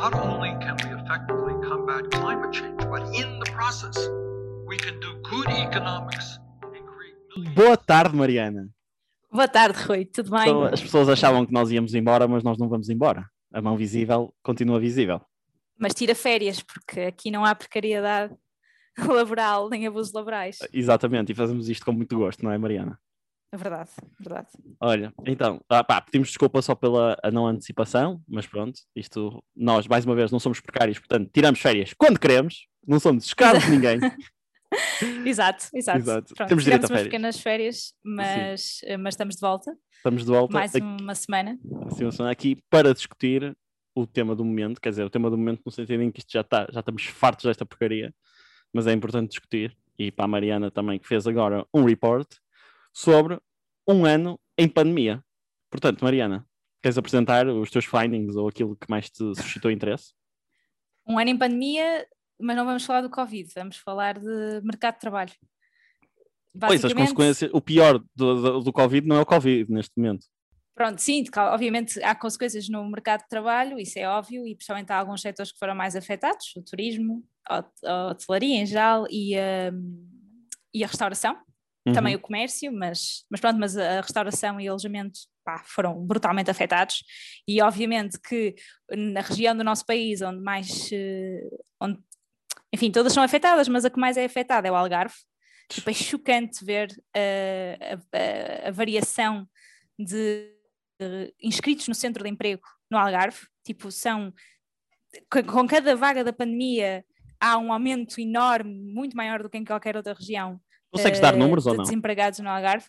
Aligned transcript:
not 0.00 0.14
only 0.14 0.50
can 0.60 0.76
we 0.84 0.90
effectively 0.94 1.54
combat 1.68 2.08
climate 2.10 2.52
change, 2.52 2.78
but 2.88 3.02
in 3.20 3.40
the 3.40 3.50
process, 3.50 3.96
we 4.64 4.76
can 4.76 5.00
do 5.00 5.10
good 5.28 5.48
economics 5.48 6.38
and 6.62 6.84
create. 6.86 7.54
Boa 7.54 7.76
tarde, 7.76 8.14
Mariana. 8.14 8.68
Boa 9.30 9.48
tarde, 9.48 9.76
Rui, 9.82 10.04
tudo 10.04 10.30
bem? 10.30 10.42
Então, 10.42 10.62
as 10.64 10.80
pessoas 10.80 11.08
achavam 11.08 11.44
que 11.44 11.52
nós 11.52 11.70
íamos 11.70 11.94
embora, 11.94 12.28
mas 12.28 12.44
nós 12.44 12.56
não 12.56 12.68
vamos 12.68 12.88
embora. 12.88 13.28
A 13.52 13.60
mão 13.60 13.76
visível 13.76 14.32
continua 14.40 14.78
visível. 14.78 15.20
Mas 15.76 15.94
tira 15.94 16.14
férias, 16.14 16.62
porque 16.62 17.00
aqui 17.00 17.30
não 17.30 17.44
há 17.44 17.54
precariedade 17.54 18.34
laboral 19.04 19.68
nem 19.68 19.86
abusos 19.86 20.12
laborais. 20.12 20.58
Exatamente, 20.72 21.32
e 21.32 21.34
fazemos 21.34 21.68
isto 21.68 21.84
com 21.84 21.92
muito 21.92 22.16
gosto, 22.16 22.44
não 22.44 22.52
é, 22.52 22.58
Mariana? 22.58 22.98
É 23.50 23.56
verdade, 23.56 23.90
verdade. 24.20 24.48
Olha, 24.78 25.12
então, 25.26 25.60
ah, 25.70 25.82
pá, 25.82 26.00
pedimos 26.02 26.28
desculpa 26.28 26.60
só 26.60 26.74
pela 26.74 27.16
a 27.22 27.30
não 27.30 27.46
antecipação, 27.46 28.22
mas 28.28 28.46
pronto, 28.46 28.78
isto, 28.94 29.42
nós, 29.56 29.86
mais 29.86 30.04
uma 30.04 30.14
vez, 30.14 30.30
não 30.30 30.38
somos 30.38 30.60
precários, 30.60 30.98
portanto, 30.98 31.30
tiramos 31.32 31.58
férias 31.58 31.94
quando 31.96 32.18
queremos, 32.18 32.66
não 32.86 33.00
somos 33.00 33.24
escravos 33.24 33.64
de 33.64 33.70
ninguém. 33.70 33.98
exato, 35.24 35.64
exato. 35.74 35.98
Exato. 35.98 36.34
Pronto, 36.34 36.48
Temos 36.48 36.64
direito 36.64 36.84
a 36.84 36.88
férias. 36.88 37.04
pequenas 37.04 37.40
férias, 37.40 37.94
mas, 38.04 38.80
eh, 38.84 38.98
mas 38.98 39.14
estamos 39.14 39.36
de 39.36 39.40
volta. 39.40 39.74
Estamos 39.96 40.24
de 40.24 40.30
volta 40.30 40.52
Mais 40.52 40.74
aqui, 40.74 40.84
uma 40.84 41.14
semana. 41.14 41.58
assim, 41.86 42.04
uma 42.04 42.12
semana 42.12 42.32
aqui 42.32 42.62
para 42.68 42.92
discutir 42.92 43.56
o 43.94 44.06
tema 44.06 44.36
do 44.36 44.44
momento, 44.44 44.78
quer 44.78 44.90
dizer, 44.90 45.04
o 45.04 45.10
tema 45.10 45.30
do 45.30 45.38
momento 45.38 45.62
no 45.64 45.72
sentido 45.72 46.02
em 46.02 46.10
que 46.10 46.20
isto 46.20 46.30
já 46.30 46.42
está, 46.42 46.68
já 46.70 46.80
estamos 46.80 47.04
fartos 47.06 47.46
desta 47.46 47.64
porcaria, 47.64 48.14
mas 48.74 48.86
é 48.86 48.92
importante 48.92 49.30
discutir, 49.30 49.74
e 49.98 50.12
para 50.12 50.26
a 50.26 50.28
Mariana 50.28 50.70
também, 50.70 50.98
que 50.98 51.08
fez 51.08 51.26
agora 51.26 51.66
um 51.74 51.82
report 51.84 52.28
sobre 52.98 53.38
um 53.86 54.04
ano 54.04 54.40
em 54.58 54.68
pandemia. 54.68 55.22
Portanto, 55.70 56.02
Mariana, 56.02 56.44
queres 56.82 56.98
apresentar 56.98 57.46
os 57.46 57.70
teus 57.70 57.84
findings 57.84 58.34
ou 58.34 58.48
aquilo 58.48 58.74
que 58.74 58.90
mais 58.90 59.08
te 59.08 59.18
suscitou 59.36 59.70
interesse? 59.70 60.14
Um 61.06 61.16
ano 61.16 61.30
em 61.30 61.38
pandemia, 61.38 62.04
mas 62.40 62.56
não 62.56 62.64
vamos 62.64 62.84
falar 62.84 63.02
do 63.02 63.10
Covid, 63.10 63.48
vamos 63.54 63.76
falar 63.76 64.18
de 64.18 64.60
mercado 64.64 64.94
de 64.94 65.00
trabalho. 65.00 65.32
Pois, 66.58 66.84
as 66.84 66.92
consequências, 66.92 67.50
o 67.54 67.60
pior 67.60 68.02
do, 68.16 68.42
do, 68.42 68.60
do 68.62 68.72
Covid 68.72 69.06
não 69.06 69.16
é 69.16 69.20
o 69.20 69.26
Covid 69.26 69.70
neste 69.72 69.92
momento. 69.96 70.26
Pronto, 70.74 70.98
sim, 71.00 71.24
obviamente 71.36 72.02
há 72.02 72.16
consequências 72.16 72.68
no 72.68 72.88
mercado 72.90 73.20
de 73.22 73.28
trabalho, 73.28 73.78
isso 73.78 73.96
é 73.98 74.08
óbvio, 74.08 74.44
e 74.44 74.56
principalmente 74.56 74.90
há 74.90 74.98
alguns 74.98 75.20
setores 75.20 75.52
que 75.52 75.58
foram 75.58 75.74
mais 75.74 75.94
afetados, 75.94 76.52
o 76.56 76.62
turismo, 76.62 77.24
a 77.48 77.58
hot- 77.58 77.86
a 77.86 78.08
hotelaria 78.08 78.56
em 78.56 78.66
geral 78.66 79.06
e 79.08 79.36
a, 79.36 79.72
e 80.74 80.82
a 80.82 80.86
restauração, 80.86 81.36
também 81.92 82.14
Uhum. 82.14 82.20
o 82.20 82.22
comércio, 82.22 82.72
mas, 82.72 83.24
mas 83.30 83.40
pronto, 83.40 83.58
mas 83.58 83.76
a 83.76 84.00
restauração 84.00 84.60
e 84.60 84.68
alojamento 84.68 85.20
pá, 85.44 85.62
foram 85.66 85.94
brutalmente 86.06 86.50
afetados. 86.50 87.02
E 87.46 87.60
obviamente 87.62 88.18
que 88.20 88.54
na 88.90 89.20
região 89.20 89.56
do 89.56 89.64
nosso 89.64 89.84
país 89.86 90.20
onde 90.22 90.40
mais, 90.42 90.90
eh, 90.92 91.40
onde, 91.80 91.98
enfim, 92.72 92.90
todas 92.90 93.12
são 93.12 93.22
afetadas, 93.22 93.68
mas 93.68 93.84
a 93.84 93.90
que 93.90 94.00
mais 94.00 94.16
é 94.16 94.24
afetada 94.24 94.68
é 94.68 94.72
o 94.72 94.76
Algarve, 94.76 95.14
tipo, 95.68 95.88
é 95.90 95.94
chocante 95.94 96.64
ver 96.64 96.88
eh, 97.14 97.78
a, 98.12 98.64
a- 98.66 98.68
a 98.68 98.70
variação 98.70 99.48
de 99.98 100.52
eh, 101.00 101.32
inscritos 101.42 101.88
no 101.88 101.94
centro 101.94 102.22
de 102.24 102.30
emprego 102.30 102.62
no 102.90 102.98
Algarve, 102.98 103.38
tipo, 103.64 103.90
são 103.92 104.32
com 105.30 105.66
cada 105.66 105.96
vaga 105.96 106.22
da 106.22 106.32
pandemia 106.32 107.04
há 107.40 107.56
um 107.56 107.72
aumento 107.72 108.20
enorme, 108.20 108.74
muito 108.92 109.16
maior 109.16 109.42
do 109.42 109.48
que 109.48 109.56
em 109.56 109.64
qualquer 109.64 109.96
outra 109.96 110.12
região 110.12 110.60
Consegues 110.90 111.20
dar 111.20 111.34
eh, 111.34 111.36
números 111.36 111.64
de 111.64 111.70
ou 111.70 111.76
não? 111.76 111.84
desempregados 111.84 112.38
no 112.40 112.48
Algarve. 112.48 112.86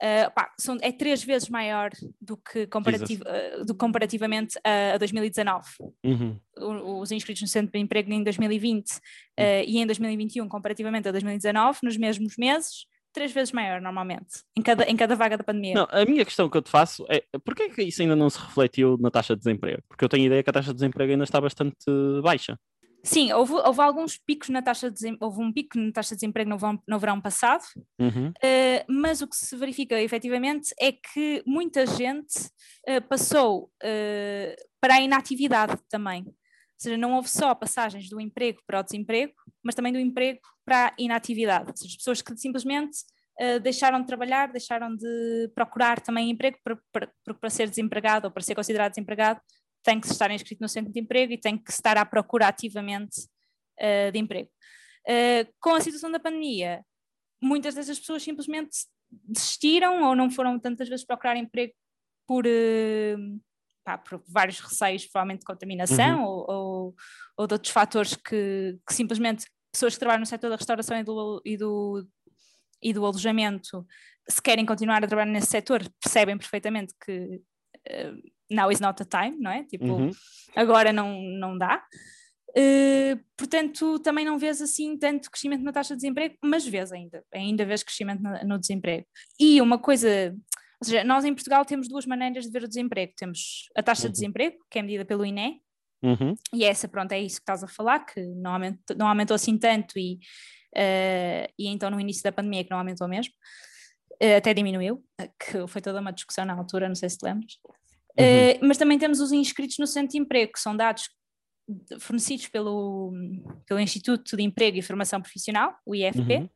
Eh, 0.00 0.30
pá, 0.30 0.52
são- 0.56 0.78
é 0.80 0.92
três 0.92 1.24
vezes 1.24 1.48
maior 1.48 1.90
do 2.20 2.36
que, 2.36 2.66
comparativ- 2.68 3.22
eh, 3.26 3.64
do 3.64 3.74
comparativamente 3.74 4.56
a, 4.64 4.94
a 4.94 4.98
2019. 4.98 5.66
Uhum. 6.04 6.38
O- 6.56 7.00
Os 7.00 7.10
inscritos 7.10 7.42
no 7.42 7.48
centro 7.48 7.72
de 7.72 7.78
emprego 7.78 8.12
em 8.12 8.22
2020 8.22 8.92
Hum. 8.94 9.00
eh, 9.36 9.64
e 9.64 9.78
em 9.78 9.86
2021, 9.86 10.48
comparativamente 10.48 11.08
a 11.08 11.12
2019, 11.12 11.80
nos 11.82 11.96
mesmos 11.96 12.36
meses, 12.36 12.86
três 13.12 13.32
vezes 13.32 13.52
maior 13.52 13.80
normalmente, 13.80 14.44
em 14.56 14.62
cada, 14.62 14.84
em 14.84 14.94
cada 14.94 15.16
vaga 15.16 15.36
da 15.36 15.42
pandemia. 15.42 15.74
Não, 15.74 15.88
a 15.90 16.04
minha 16.04 16.24
questão 16.24 16.48
que 16.48 16.56
eu 16.56 16.62
te 16.62 16.70
faço 16.70 17.04
é 17.08 17.24
porquê 17.44 17.64
é 17.64 17.68
que 17.68 17.82
isso 17.82 18.00
ainda 18.00 18.14
não 18.14 18.30
se 18.30 18.38
refletiu 18.38 18.96
na 19.00 19.10
taxa 19.10 19.34
de 19.34 19.40
desemprego? 19.42 19.82
Porque 19.88 20.04
eu 20.04 20.08
tenho 20.08 20.24
a 20.24 20.26
ideia 20.26 20.42
que 20.44 20.50
a 20.50 20.52
taxa 20.52 20.68
de 20.68 20.74
desemprego 20.74 21.10
ainda 21.10 21.24
está 21.24 21.40
bastante 21.40 21.74
baixa. 22.22 22.56
Sim, 23.02 23.32
houve, 23.32 23.52
houve 23.54 23.80
alguns 23.80 24.16
picos 24.16 24.48
na 24.48 24.60
taxa 24.60 24.90
de 24.90 25.16
houve 25.20 25.40
um 25.40 25.52
pico 25.52 25.78
na 25.78 25.92
taxa 25.92 26.10
de 26.10 26.20
desemprego 26.20 26.50
no 26.50 26.58
verão, 26.58 26.82
no 26.86 26.98
verão 26.98 27.20
passado, 27.20 27.64
Uhum. 27.98 28.28
Uh, 28.28 28.84
mas 28.88 29.20
o 29.20 29.26
que 29.26 29.36
se 29.36 29.56
verifica 29.56 30.00
efetivamente 30.00 30.72
é 30.80 30.92
que 30.92 31.42
muita 31.46 31.86
gente 31.86 32.46
uh, 32.88 33.02
passou 33.08 33.64
uh, 33.64 34.64
para 34.80 34.94
a 34.94 35.00
inatividade 35.00 35.76
também. 35.88 36.24
Ou 36.24 36.34
seja, 36.76 36.96
não 36.96 37.14
houve 37.14 37.28
só 37.28 37.54
passagens 37.54 38.08
do 38.08 38.20
emprego 38.20 38.60
para 38.66 38.80
o 38.80 38.82
desemprego, 38.82 39.32
mas 39.62 39.74
também 39.74 39.92
do 39.92 39.98
emprego 39.98 40.40
para 40.64 40.88
a 40.88 40.94
inatividade. 40.96 41.70
Ou 41.70 41.76
seja, 41.76 41.96
pessoas 41.96 42.22
que 42.22 42.36
simplesmente 42.36 42.98
deixaram 43.62 44.00
de 44.00 44.06
trabalhar, 44.06 44.48
deixaram 44.48 44.94
de 44.96 45.50
procurar 45.54 46.00
também 46.00 46.30
emprego, 46.30 46.58
para, 46.62 46.78
para, 46.92 47.34
para 47.34 47.50
ser 47.50 47.68
desempregado 47.68 48.26
ou 48.26 48.32
para 48.32 48.42
ser 48.42 48.54
considerado 48.54 48.90
desempregado 48.90 49.40
tem 49.88 49.98
que 49.98 50.06
estar 50.06 50.30
inscrito 50.30 50.60
no 50.60 50.68
centro 50.68 50.92
de 50.92 51.00
emprego 51.00 51.32
e 51.32 51.38
tem 51.38 51.56
que 51.56 51.70
estar 51.70 51.96
à 51.96 52.04
procura 52.04 52.46
ativamente 52.46 53.22
uh, 53.80 54.12
de 54.12 54.18
emprego. 54.18 54.50
Uh, 55.08 55.50
com 55.58 55.70
a 55.70 55.80
situação 55.80 56.10
da 56.10 56.20
pandemia, 56.20 56.84
muitas 57.42 57.74
dessas 57.74 57.98
pessoas 57.98 58.22
simplesmente 58.22 58.76
desistiram 59.10 60.02
ou 60.02 60.14
não 60.14 60.30
foram 60.30 60.58
tantas 60.58 60.90
vezes 60.90 61.06
procurar 61.06 61.38
emprego 61.38 61.72
por, 62.26 62.44
eh, 62.46 63.16
pá, 63.82 63.96
por 63.96 64.22
vários 64.28 64.60
receios, 64.60 65.06
provavelmente 65.06 65.40
de 65.40 65.46
contaminação 65.46 66.24
ou, 66.24 66.44
ou, 66.46 66.94
ou 67.38 67.46
de 67.46 67.54
outros 67.54 67.72
fatores 67.72 68.14
que, 68.14 68.78
que 68.86 68.92
simplesmente 68.92 69.46
pessoas 69.72 69.94
que 69.94 70.00
trabalham 70.00 70.20
no 70.20 70.26
setor 70.26 70.50
da 70.50 70.56
restauração 70.56 70.98
e 70.98 71.04
do, 71.04 71.40
e 71.42 71.56
do, 71.56 72.06
e 72.82 72.92
do 72.92 73.06
alojamento, 73.06 73.86
se 74.28 74.42
querem 74.42 74.66
continuar 74.66 75.02
a 75.02 75.06
trabalhar 75.06 75.32
nesse 75.32 75.46
setor, 75.46 75.82
percebem 76.02 76.36
perfeitamente 76.36 76.92
que 77.02 77.40
now 78.50 78.70
is 78.70 78.80
not 78.80 78.96
the 78.96 79.04
time, 79.04 79.36
não 79.40 79.50
é? 79.50 79.64
Tipo, 79.64 79.84
Uhum. 79.86 80.10
agora 80.56 80.92
não, 80.92 81.20
não 81.22 81.56
dá. 81.58 81.82
Uh, 82.50 83.20
portanto, 83.36 83.98
também 84.00 84.24
não 84.24 84.38
vês 84.38 84.60
assim 84.62 84.96
tanto 84.96 85.30
crescimento 85.30 85.62
na 85.62 85.70
taxa 85.72 85.94
de 85.94 86.00
desemprego, 86.00 86.34
mas 86.42 86.66
vês 86.66 86.90
ainda, 86.92 87.22
ainda 87.32 87.64
vês 87.64 87.82
crescimento 87.82 88.22
no, 88.22 88.30
no 88.46 88.58
desemprego. 88.58 89.06
E 89.38 89.60
uma 89.60 89.78
coisa, 89.78 90.34
ou 90.80 90.84
seja, 90.86 91.04
nós 91.04 91.24
em 91.24 91.34
Portugal 91.34 91.64
temos 91.64 91.88
duas 91.88 92.06
maneiras 92.06 92.46
de 92.46 92.50
ver 92.50 92.64
o 92.64 92.68
desemprego. 92.68 93.12
Temos 93.16 93.68
a 93.76 93.82
taxa 93.82 94.04
Uhum. 94.04 94.08
de 94.08 94.12
desemprego, 94.12 94.56
que 94.70 94.78
é 94.78 94.82
medida 94.82 95.04
pelo 95.04 95.24
INE, 95.26 95.60
Uhum. 96.02 96.34
e 96.54 96.64
essa, 96.64 96.88
pronto, 96.88 97.12
é 97.12 97.20
isso 97.20 97.36
que 97.36 97.42
estás 97.42 97.62
a 97.62 97.68
falar, 97.68 98.00
que 98.06 98.20
não 98.20 98.52
aumentou, 98.52 98.96
não 98.96 99.06
aumentou 99.08 99.34
assim 99.34 99.58
tanto 99.58 99.98
e, 99.98 100.14
uh, 100.76 101.52
e 101.58 101.66
então 101.68 101.90
no 101.90 102.00
início 102.00 102.22
da 102.22 102.30
pandemia 102.32 102.62
que 102.64 102.70
não 102.70 102.78
aumentou 102.78 103.06
mesmo, 103.08 103.34
uh, 104.22 104.36
até 104.36 104.54
diminuiu, 104.54 105.04
que 105.38 105.66
foi 105.66 105.80
toda 105.82 106.00
uma 106.00 106.12
discussão 106.12 106.44
na 106.44 106.54
altura, 106.54 106.88
não 106.88 106.94
sei 106.94 107.10
se 107.10 107.18
te 107.18 107.24
lembras. 107.24 107.58
Uhum. 108.18 108.50
Uh, 108.64 108.66
mas 108.66 108.76
também 108.76 108.98
temos 108.98 109.20
os 109.20 109.32
inscritos 109.32 109.76
no 109.78 109.86
centro 109.86 110.12
de 110.12 110.18
emprego, 110.18 110.52
que 110.52 110.60
são 110.60 110.76
dados 110.76 111.08
fornecidos 112.00 112.48
pelo, 112.48 113.12
pelo 113.66 113.80
Instituto 113.80 114.36
de 114.36 114.42
Emprego 114.42 114.78
e 114.78 114.82
Formação 114.82 115.20
Profissional, 115.20 115.74
o 115.84 115.94
IFP, 115.94 116.36
Uhum. 116.36 116.48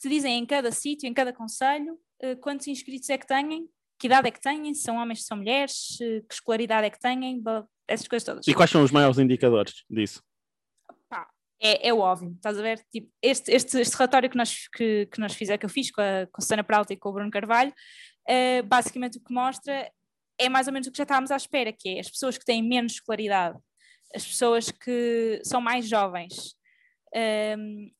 que 0.00 0.08
dizem 0.08 0.38
em 0.38 0.46
cada 0.46 0.72
sítio, 0.72 1.06
em 1.08 1.14
cada 1.14 1.32
conselho, 1.32 1.98
uh, 2.22 2.36
quantos 2.40 2.66
inscritos 2.66 3.08
é 3.10 3.18
que 3.18 3.26
têm, 3.26 3.68
que 3.98 4.06
idade 4.06 4.28
é 4.28 4.30
que 4.30 4.40
têm, 4.40 4.72
se 4.74 4.82
são 4.82 4.96
homens, 4.96 5.20
se 5.20 5.26
são 5.26 5.36
mulheres, 5.36 5.98
uh, 6.00 6.26
que 6.26 6.34
escolaridade 6.34 6.86
é 6.86 6.90
que 6.90 6.98
têm, 6.98 7.42
essas 7.86 8.08
coisas 8.08 8.24
todas. 8.24 8.46
E 8.48 8.54
quais 8.54 8.70
são 8.70 8.82
os 8.82 8.90
maiores 8.90 9.18
indicadores 9.18 9.84
disso? 9.88 10.22
é, 11.60 11.88
é 11.88 11.94
óbvio, 11.94 12.32
estás 12.32 12.58
a 12.58 12.62
ver? 12.62 12.84
Tipo, 12.90 13.10
este, 13.22 13.50
este, 13.50 13.78
este 13.80 13.96
relatório 13.96 14.28
que 14.28 14.36
nós, 14.36 14.68
que, 14.68 15.06
que 15.06 15.20
nós 15.20 15.34
fizemos, 15.34 15.60
que 15.60 15.66
eu 15.66 15.70
fiz 15.70 15.90
com 15.90 16.00
a, 16.00 16.26
com 16.26 16.38
a 16.38 16.40
Susana 16.40 16.62
Prauta 16.62 16.92
e 16.92 16.96
com 16.96 17.08
o 17.08 17.12
Bruno 17.12 17.30
Carvalho, 17.30 17.72
eh, 18.28 18.62
basicamente 18.62 19.18
o 19.18 19.24
que 19.24 19.32
mostra 19.32 19.90
é 20.38 20.48
mais 20.48 20.66
ou 20.66 20.72
menos 20.72 20.86
o 20.88 20.92
que 20.92 20.98
já 20.98 21.04
estávamos 21.04 21.30
à 21.30 21.36
espera, 21.36 21.72
que 21.72 21.88
é 21.88 22.00
as 22.00 22.10
pessoas 22.10 22.36
que 22.38 22.44
têm 22.44 22.62
menos 22.62 22.92
escolaridade, 22.92 23.58
as 24.14 24.24
pessoas 24.24 24.70
que 24.70 25.40
são 25.44 25.60
mais 25.60 25.88
jovens 25.88 26.54
ehm, 27.14 27.90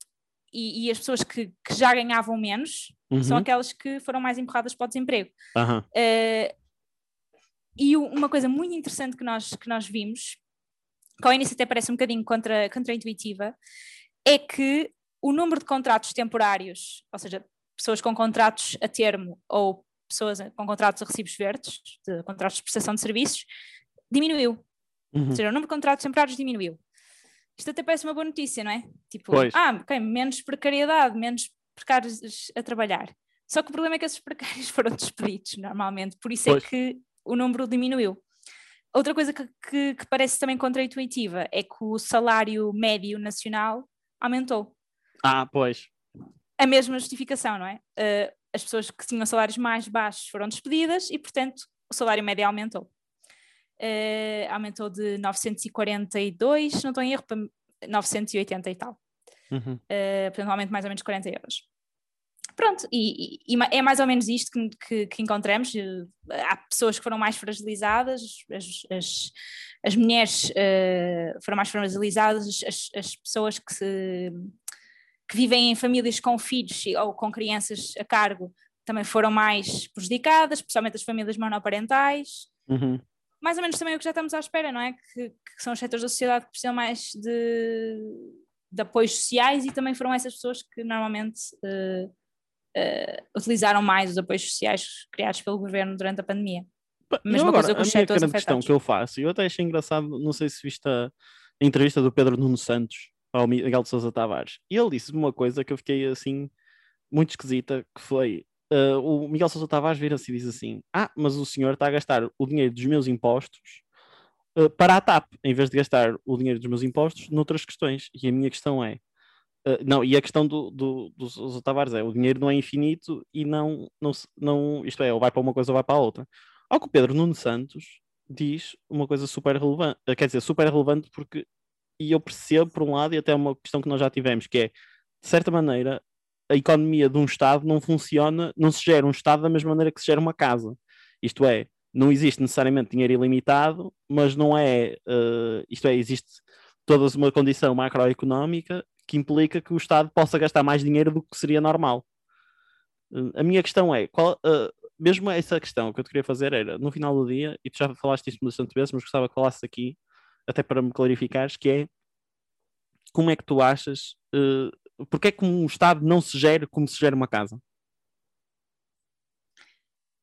e, 0.52 0.86
e 0.86 0.90
as 0.90 0.98
pessoas 0.98 1.22
que, 1.22 1.52
que 1.64 1.74
já 1.74 1.94
ganhavam 1.94 2.36
menos 2.36 2.92
são 3.22 3.36
Uhum. 3.36 3.42
aquelas 3.42 3.72
que 3.72 4.00
foram 4.00 4.20
mais 4.20 4.36
empurradas 4.36 4.74
para 4.74 4.84
o 4.84 4.88
desemprego. 4.88 5.30
Aham. 5.56 5.84
Eh, 5.94 6.56
e 7.78 7.96
uma 7.96 8.28
coisa 8.28 8.48
muito 8.48 8.74
interessante 8.74 9.16
que 9.16 9.22
nós, 9.22 9.50
que 9.54 9.68
nós 9.68 9.86
vimos, 9.86 10.36
que 11.20 11.28
ao 11.28 11.32
início 11.32 11.54
até 11.54 11.64
parece 11.64 11.92
um 11.92 11.94
bocadinho 11.94 12.24
contra, 12.24 12.68
contraintuitiva, 12.70 13.54
é 14.24 14.38
que 14.38 14.92
o 15.22 15.32
número 15.32 15.60
de 15.60 15.66
contratos 15.66 16.12
temporários, 16.12 17.04
ou 17.12 17.18
seja, 17.18 17.44
pessoas 17.76 18.00
com 18.00 18.14
contratos 18.14 18.76
a 18.82 18.88
termo 18.88 19.40
ou 19.48 19.85
pessoas 20.08 20.38
com 20.56 20.66
contratos 20.66 21.02
a 21.02 21.04
recibos 21.06 21.36
verdes, 21.36 21.80
de 22.06 22.22
contratos 22.22 22.56
de 22.56 22.62
prestação 22.62 22.94
de 22.94 23.00
serviços, 23.00 23.44
diminuiu. 24.10 24.64
Uhum. 25.12 25.28
Ou 25.28 25.36
seja, 25.36 25.48
o 25.48 25.52
número 25.52 25.66
de 25.66 25.74
contratos 25.74 26.02
temporários 26.02 26.36
diminuiu. 26.36 26.78
Isto 27.58 27.70
até 27.70 27.82
parece 27.82 28.04
uma 28.04 28.12
boa 28.14 28.24
notícia, 28.24 28.62
não 28.62 28.70
é? 28.70 28.84
Tipo, 29.08 29.32
Pois. 29.32 29.54
ah, 29.54 29.78
ok, 29.80 29.98
menos 29.98 30.42
precariedade, 30.42 31.16
menos 31.18 31.50
precários 31.74 32.20
a 32.54 32.62
trabalhar. 32.62 33.14
Só 33.48 33.62
que 33.62 33.70
o 33.70 33.72
problema 33.72 33.94
é 33.94 33.98
que 33.98 34.04
esses 34.04 34.20
precários 34.20 34.68
foram 34.70 34.94
despedidos 34.94 35.56
normalmente, 35.56 36.16
por 36.18 36.32
isso 36.32 36.50
Pois. 36.50 36.64
é 36.64 36.68
que 36.68 36.98
o 37.24 37.34
número 37.34 37.66
diminuiu. 37.66 38.22
outra 38.94 39.14
coisa 39.14 39.32
que, 39.32 39.46
que, 39.68 39.94
que 39.94 40.06
parece 40.06 40.38
também 40.38 40.56
contraintuitiva 40.56 41.46
é 41.52 41.62
que 41.62 41.76
o 41.80 41.98
salário 41.98 42.72
médio 42.72 43.18
nacional 43.18 43.88
aumentou. 44.20 44.74
Ah, 45.24 45.46
pois. 45.46 45.88
A 46.58 46.66
mesma 46.66 46.98
justificação, 46.98 47.58
não 47.58 47.66
é? 47.66 47.80
Uh, 47.98 48.32
as 48.56 48.64
pessoas 48.64 48.90
que 48.90 49.06
tinham 49.06 49.24
salários 49.24 49.56
mais 49.56 49.86
baixos 49.86 50.28
foram 50.28 50.48
despedidas 50.48 51.10
e, 51.10 51.18
portanto, 51.18 51.62
o 51.88 51.94
salário 51.94 52.24
médio 52.24 52.46
aumentou. 52.46 52.90
Uh, 53.80 54.50
aumentou 54.50 54.88
de 54.88 55.18
942, 55.18 56.72
se 56.72 56.84
não 56.84 56.90
estou 56.90 57.04
em 57.04 57.12
erro, 57.12 57.22
para 57.22 57.36
980 57.86 58.70
e 58.70 58.74
tal. 58.74 58.98
Uhum. 59.50 59.74
Uh, 59.74 60.28
portanto, 60.28 60.48
um 60.48 60.50
aumento 60.50 60.70
mais 60.70 60.84
ou 60.84 60.88
menos 60.88 61.02
40 61.02 61.28
euros. 61.28 61.62
Pronto, 62.56 62.88
e, 62.90 63.36
e, 63.46 63.54
e, 63.54 63.58
é 63.70 63.82
mais 63.82 64.00
ou 64.00 64.06
menos 64.06 64.28
isto 64.28 64.50
que, 64.50 64.70
que, 64.88 65.06
que, 65.06 65.22
encontramos. 65.22 65.72
Há 66.30 66.56
pessoas 66.56 66.98
que 66.98 67.04
foram 67.04 67.18
mais 67.18 67.36
fragilizadas, 67.36 68.22
as, 68.50 68.86
as, 68.90 69.32
as 69.84 69.94
mulheres 69.94 70.50
uh, 70.50 71.38
foram 71.44 71.56
mais 71.56 71.68
fragilizadas, 71.68 72.46
as, 72.66 72.88
as 72.96 73.14
pessoas 73.14 73.58
que, 73.58 73.74
se, 73.74 74.32
que 75.28 75.36
vivem 75.36 75.70
em 75.70 75.74
famílias 75.74 76.20
com 76.20 76.38
filhos 76.38 76.84
ou 76.98 77.12
com 77.12 77.30
crianças 77.32 77.94
a 77.98 78.04
cargo 78.04 78.52
também 78.84 79.02
foram 79.02 79.30
mais 79.30 79.88
prejudicadas, 79.88 80.60
especialmente 80.60 80.94
as 80.94 81.02
famílias 81.02 81.36
monoparentais. 81.36 82.46
Uhum. 82.68 83.00
Mais 83.42 83.58
ou 83.58 83.62
menos 83.62 83.78
também 83.78 83.96
o 83.96 83.98
que 83.98 84.04
já 84.04 84.10
estamos 84.10 84.32
à 84.32 84.38
espera, 84.38 84.70
não 84.70 84.80
é? 84.80 84.92
Que, 84.92 85.30
que 85.30 85.62
são 85.62 85.72
os 85.72 85.78
setores 85.78 86.02
da 86.02 86.08
sociedade 86.08 86.44
que 86.44 86.52
precisam 86.52 86.72
mais 86.72 87.10
de, 87.14 87.98
de 88.70 88.82
apoios 88.82 89.16
sociais 89.16 89.64
e 89.64 89.72
também 89.72 89.94
foram 89.94 90.14
essas 90.14 90.34
pessoas 90.34 90.62
que 90.62 90.84
normalmente 90.84 91.40
uh, 91.64 92.06
uh, 92.06 93.26
utilizaram 93.36 93.82
mais 93.82 94.12
os 94.12 94.18
apoios 94.18 94.48
sociais 94.48 95.06
criados 95.12 95.42
pelo 95.42 95.58
governo 95.58 95.96
durante 95.96 96.20
a 96.20 96.24
pandemia. 96.24 96.64
Agora, 97.10 97.52
coisa 97.52 97.74
com 97.74 97.82
os 97.82 97.94
a 97.94 97.98
minha 97.98 98.06
grande 98.06 98.32
questão 98.32 98.60
que 98.60 98.72
eu 98.72 98.80
faço, 98.80 99.20
eu 99.20 99.30
até 99.30 99.46
achei 99.46 99.64
engraçado, 99.64 100.18
não 100.18 100.32
sei 100.32 100.48
se 100.48 100.60
viste 100.62 100.88
a 100.88 101.10
entrevista 101.60 102.02
do 102.02 102.12
Pedro 102.12 102.36
Nuno 102.36 102.56
Santos 102.56 103.10
ao 103.36 103.46
Miguel 103.46 103.82
de 103.82 103.88
Sousa 103.88 104.12
Tavares, 104.12 104.58
e 104.70 104.76
ele 104.76 104.90
disse 104.90 105.12
uma 105.12 105.32
coisa 105.32 105.64
que 105.64 105.72
eu 105.72 105.76
fiquei 105.76 106.06
assim 106.06 106.50
muito 107.10 107.30
esquisita, 107.30 107.86
que 107.94 108.00
foi 108.00 108.44
uh, 108.72 108.98
o 109.00 109.28
Miguel 109.28 109.48
Sousa 109.48 109.68
Tavares 109.68 109.98
vira-se 109.98 110.30
e 110.30 110.36
diz 110.36 110.46
assim: 110.46 110.82
Ah, 110.92 111.10
mas 111.16 111.36
o 111.36 111.46
senhor 111.46 111.74
está 111.74 111.86
a 111.86 111.90
gastar 111.90 112.28
o 112.38 112.46
dinheiro 112.46 112.74
dos 112.74 112.84
meus 112.84 113.06
impostos 113.06 113.82
uh, 114.58 114.70
para 114.70 114.96
a 114.96 115.00
TAP, 115.00 115.34
em 115.44 115.54
vez 115.54 115.70
de 115.70 115.76
gastar 115.76 116.16
o 116.24 116.36
dinheiro 116.36 116.58
dos 116.58 116.68
meus 116.68 116.82
impostos 116.82 117.30
noutras 117.30 117.64
questões. 117.64 118.10
E 118.14 118.28
a 118.28 118.32
minha 118.32 118.50
questão 118.50 118.82
é: 118.84 118.98
Uh, 119.66 119.82
não, 119.84 120.04
e 120.04 120.16
a 120.16 120.22
questão 120.22 120.46
do, 120.46 120.70
do, 120.70 121.12
dos, 121.16 121.34
dos 121.34 121.60
Tavares 121.60 121.92
é 121.92 122.00
o 122.00 122.12
dinheiro 122.12 122.38
não 122.38 122.48
é 122.48 122.54
infinito 122.54 123.26
e 123.34 123.44
não, 123.44 123.90
não, 124.00 124.12
não, 124.38 124.86
isto 124.86 125.02
é, 125.02 125.12
ou 125.12 125.18
vai 125.18 125.28
para 125.32 125.40
uma 125.40 125.52
coisa 125.52 125.72
ou 125.72 125.74
vai 125.74 125.82
para 125.82 125.96
a 125.96 125.98
outra. 125.98 126.28
Ao 126.70 126.78
que 126.78 126.86
o 126.86 126.90
Pedro 126.90 127.12
Nuno 127.12 127.34
Santos 127.34 128.00
diz 128.30 128.76
uma 128.88 129.08
coisa 129.08 129.26
super 129.26 129.56
relevante, 129.56 129.98
quer 130.16 130.26
dizer, 130.26 130.40
super 130.40 130.68
relevante 130.68 131.10
porque, 131.10 131.44
e 131.98 132.12
eu 132.12 132.20
percebo 132.20 132.70
por 132.70 132.82
um 132.82 132.94
lado, 132.94 133.14
e 133.14 133.18
até 133.18 133.34
uma 133.34 133.56
questão 133.56 133.80
que 133.80 133.88
nós 133.88 134.00
já 134.00 134.10
tivemos, 134.10 134.46
que 134.46 134.58
é, 134.58 134.66
de 134.68 135.28
certa 135.28 135.50
maneira, 135.50 136.02
a 136.48 136.54
economia 136.54 137.08
de 137.08 137.18
um 137.18 137.24
Estado 137.24 137.66
não 137.66 137.80
funciona, 137.80 138.52
não 138.56 138.70
se 138.70 138.84
gera 138.84 139.06
um 139.06 139.10
Estado 139.10 139.42
da 139.42 139.48
mesma 139.48 139.70
maneira 139.70 139.90
que 139.90 140.00
se 140.00 140.06
gera 140.06 140.20
uma 140.20 140.34
casa. 140.34 140.76
Isto 141.22 141.44
é, 141.44 141.66
não 141.92 142.12
existe 142.12 142.40
necessariamente 142.40 142.90
dinheiro 142.90 143.14
ilimitado, 143.14 143.92
mas 144.08 144.36
não 144.36 144.56
é, 144.56 144.96
uh, 145.08 145.64
isto 145.68 145.88
é, 145.88 145.94
existe 145.94 146.40
toda 146.84 147.16
uma 147.16 147.32
condição 147.32 147.74
macroeconómica 147.74 148.84
que 149.08 149.16
implica 149.16 149.60
que 149.60 149.72
o 149.72 149.76
Estado 149.76 150.10
possa 150.14 150.38
gastar 150.38 150.62
mais 150.62 150.82
dinheiro 150.82 151.10
do 151.10 151.22
que 151.22 151.36
seria 151.36 151.60
normal. 151.60 152.04
A 153.34 153.42
minha 153.42 153.62
questão 153.62 153.94
é, 153.94 154.06
qual, 154.08 154.32
uh, 154.44 154.72
mesmo 154.98 155.30
essa 155.30 155.60
questão 155.60 155.92
que 155.92 156.00
eu 156.00 156.04
te 156.04 156.08
queria 156.08 156.24
fazer 156.24 156.52
era, 156.52 156.78
no 156.78 156.90
final 156.90 157.14
do 157.14 157.26
dia, 157.26 157.58
e 157.64 157.70
tu 157.70 157.78
já 157.78 157.94
falaste 157.94 158.28
isto 158.28 158.44
bastante 158.44 158.72
vezes, 158.74 158.92
mas 158.92 159.02
gostava 159.02 159.28
que 159.28 159.34
falasses 159.34 159.62
aqui, 159.62 159.96
até 160.46 160.62
para 160.62 160.82
me 160.82 160.92
clarificares, 160.92 161.56
que 161.56 161.68
é 161.68 161.88
como 163.12 163.30
é 163.30 163.36
que 163.36 163.44
tu 163.44 163.62
achas, 163.62 164.14
uh, 164.34 165.06
porque 165.06 165.28
é 165.28 165.32
que 165.32 165.44
um 165.44 165.64
Estado 165.66 166.04
não 166.04 166.20
se 166.20 166.38
gera 166.38 166.66
como 166.66 166.86
se 166.86 166.98
gera 166.98 167.16
uma 167.16 167.26
casa? 167.26 167.58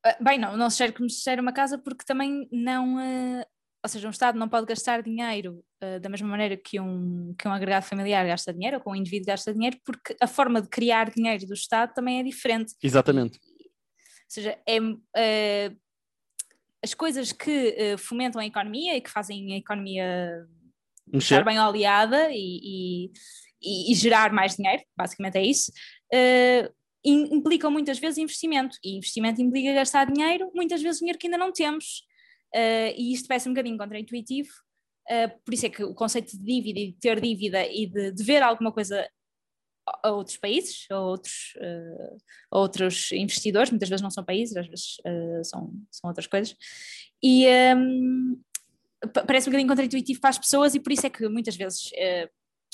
Ah, 0.04 0.16
bem, 0.20 0.38
não, 0.38 0.56
não 0.56 0.70
se 0.70 0.78
gera 0.78 0.92
como 0.92 1.08
se 1.08 1.22
gera 1.22 1.42
uma 1.42 1.52
casa 1.52 1.78
porque 1.78 2.04
também 2.04 2.48
não, 2.52 2.96
uh, 2.96 3.44
ou 3.82 3.88
seja, 3.88 4.06
um 4.06 4.10
Estado 4.10 4.38
não 4.38 4.48
pode 4.48 4.66
gastar 4.66 5.02
dinheiro 5.02 5.64
uh, 5.82 5.98
da 6.00 6.08
mesma 6.08 6.28
maneira 6.28 6.56
que 6.56 6.78
um, 6.78 7.34
que 7.38 7.48
um 7.48 7.52
agregado 7.52 7.84
familiar 7.84 8.26
gasta 8.26 8.52
dinheiro 8.52 8.76
ou 8.76 8.82
que 8.82 8.88
um 8.90 8.94
indivíduo 8.94 9.26
gasta 9.26 9.52
dinheiro, 9.52 9.78
porque 9.84 10.16
a 10.20 10.26
forma 10.26 10.62
de 10.62 10.68
criar 10.68 11.10
dinheiro 11.10 11.46
do 11.46 11.54
Estado 11.54 11.92
também 11.94 12.20
é 12.20 12.22
diferente. 12.22 12.74
Exatamente. 12.82 13.38
ou 13.38 13.70
seja, 14.28 14.58
é, 14.66 15.74
as 16.84 16.94
coisas 16.94 17.32
que 17.32 17.94
uh, 17.94 17.98
fomentam 17.98 18.40
a 18.40 18.46
economia 18.46 18.96
e 18.96 19.00
que 19.00 19.10
fazem 19.10 19.54
a 19.54 19.56
economia 19.56 20.46
Mexer. 21.06 21.38
estar 21.38 21.44
bem 21.44 21.58
oleada 21.58 22.28
e, 22.30 23.08
e, 23.62 23.92
e, 23.92 23.94
gerar 23.94 24.32
mais 24.32 24.54
dinheiro, 24.54 24.82
basicamente 24.96 25.38
é 25.38 25.44
isso, 25.44 25.72
implicam 27.04 27.70
muitas 27.70 27.98
vezes 27.98 28.18
investimento. 28.18 28.76
E 28.82 28.96
investimento 28.96 29.40
implica 29.40 29.74
gastar 29.74 30.10
dinheiro, 30.10 30.50
muitas 30.54 30.82
vezes 30.82 30.98
dinheiro 30.98 31.18
que 31.18 31.26
ainda 31.26 31.38
não 31.38 31.52
temos. 31.52 32.02
Uh, 32.54 32.94
e 32.96 33.12
isto 33.12 33.26
parece 33.26 33.48
um 33.48 33.52
bocadinho 33.52 33.76
contraintuitivo, 33.76 34.48
uh, 35.10 35.44
por 35.44 35.52
isso 35.52 35.66
é 35.66 35.70
que 35.70 35.82
o 35.82 35.92
conceito 35.92 36.38
de 36.38 36.44
dívida 36.44 36.78
e 36.78 36.92
de 36.92 36.98
ter 37.00 37.20
dívida 37.20 37.66
e 37.66 37.86
de 37.86 38.12
dever 38.12 38.42
alguma 38.42 38.70
coisa 38.70 39.08
a 40.02 40.10
outros 40.10 40.36
países, 40.36 40.86
a 40.90 40.98
outros, 40.98 41.54
uh, 41.56 42.16
a 42.50 42.58
outros 42.58 43.12
investidores, 43.12 43.70
muitas 43.70 43.88
vezes 43.88 44.02
não 44.02 44.10
são 44.10 44.24
países, 44.24 44.56
às 44.56 44.66
vezes 44.66 44.96
são, 45.44 45.72
são 45.90 46.08
outras 46.08 46.26
coisas, 46.26 46.56
e 47.22 47.46
um, 47.76 48.40
parece 49.26 49.48
um 49.48 49.52
bocadinho 49.52 49.68
contraintuitivo 49.68 50.20
para 50.20 50.30
as 50.30 50.38
pessoas 50.38 50.74
e 50.74 50.80
por 50.80 50.92
isso 50.92 51.06
é 51.06 51.10
que 51.10 51.28
muitas 51.28 51.56
vezes 51.56 51.90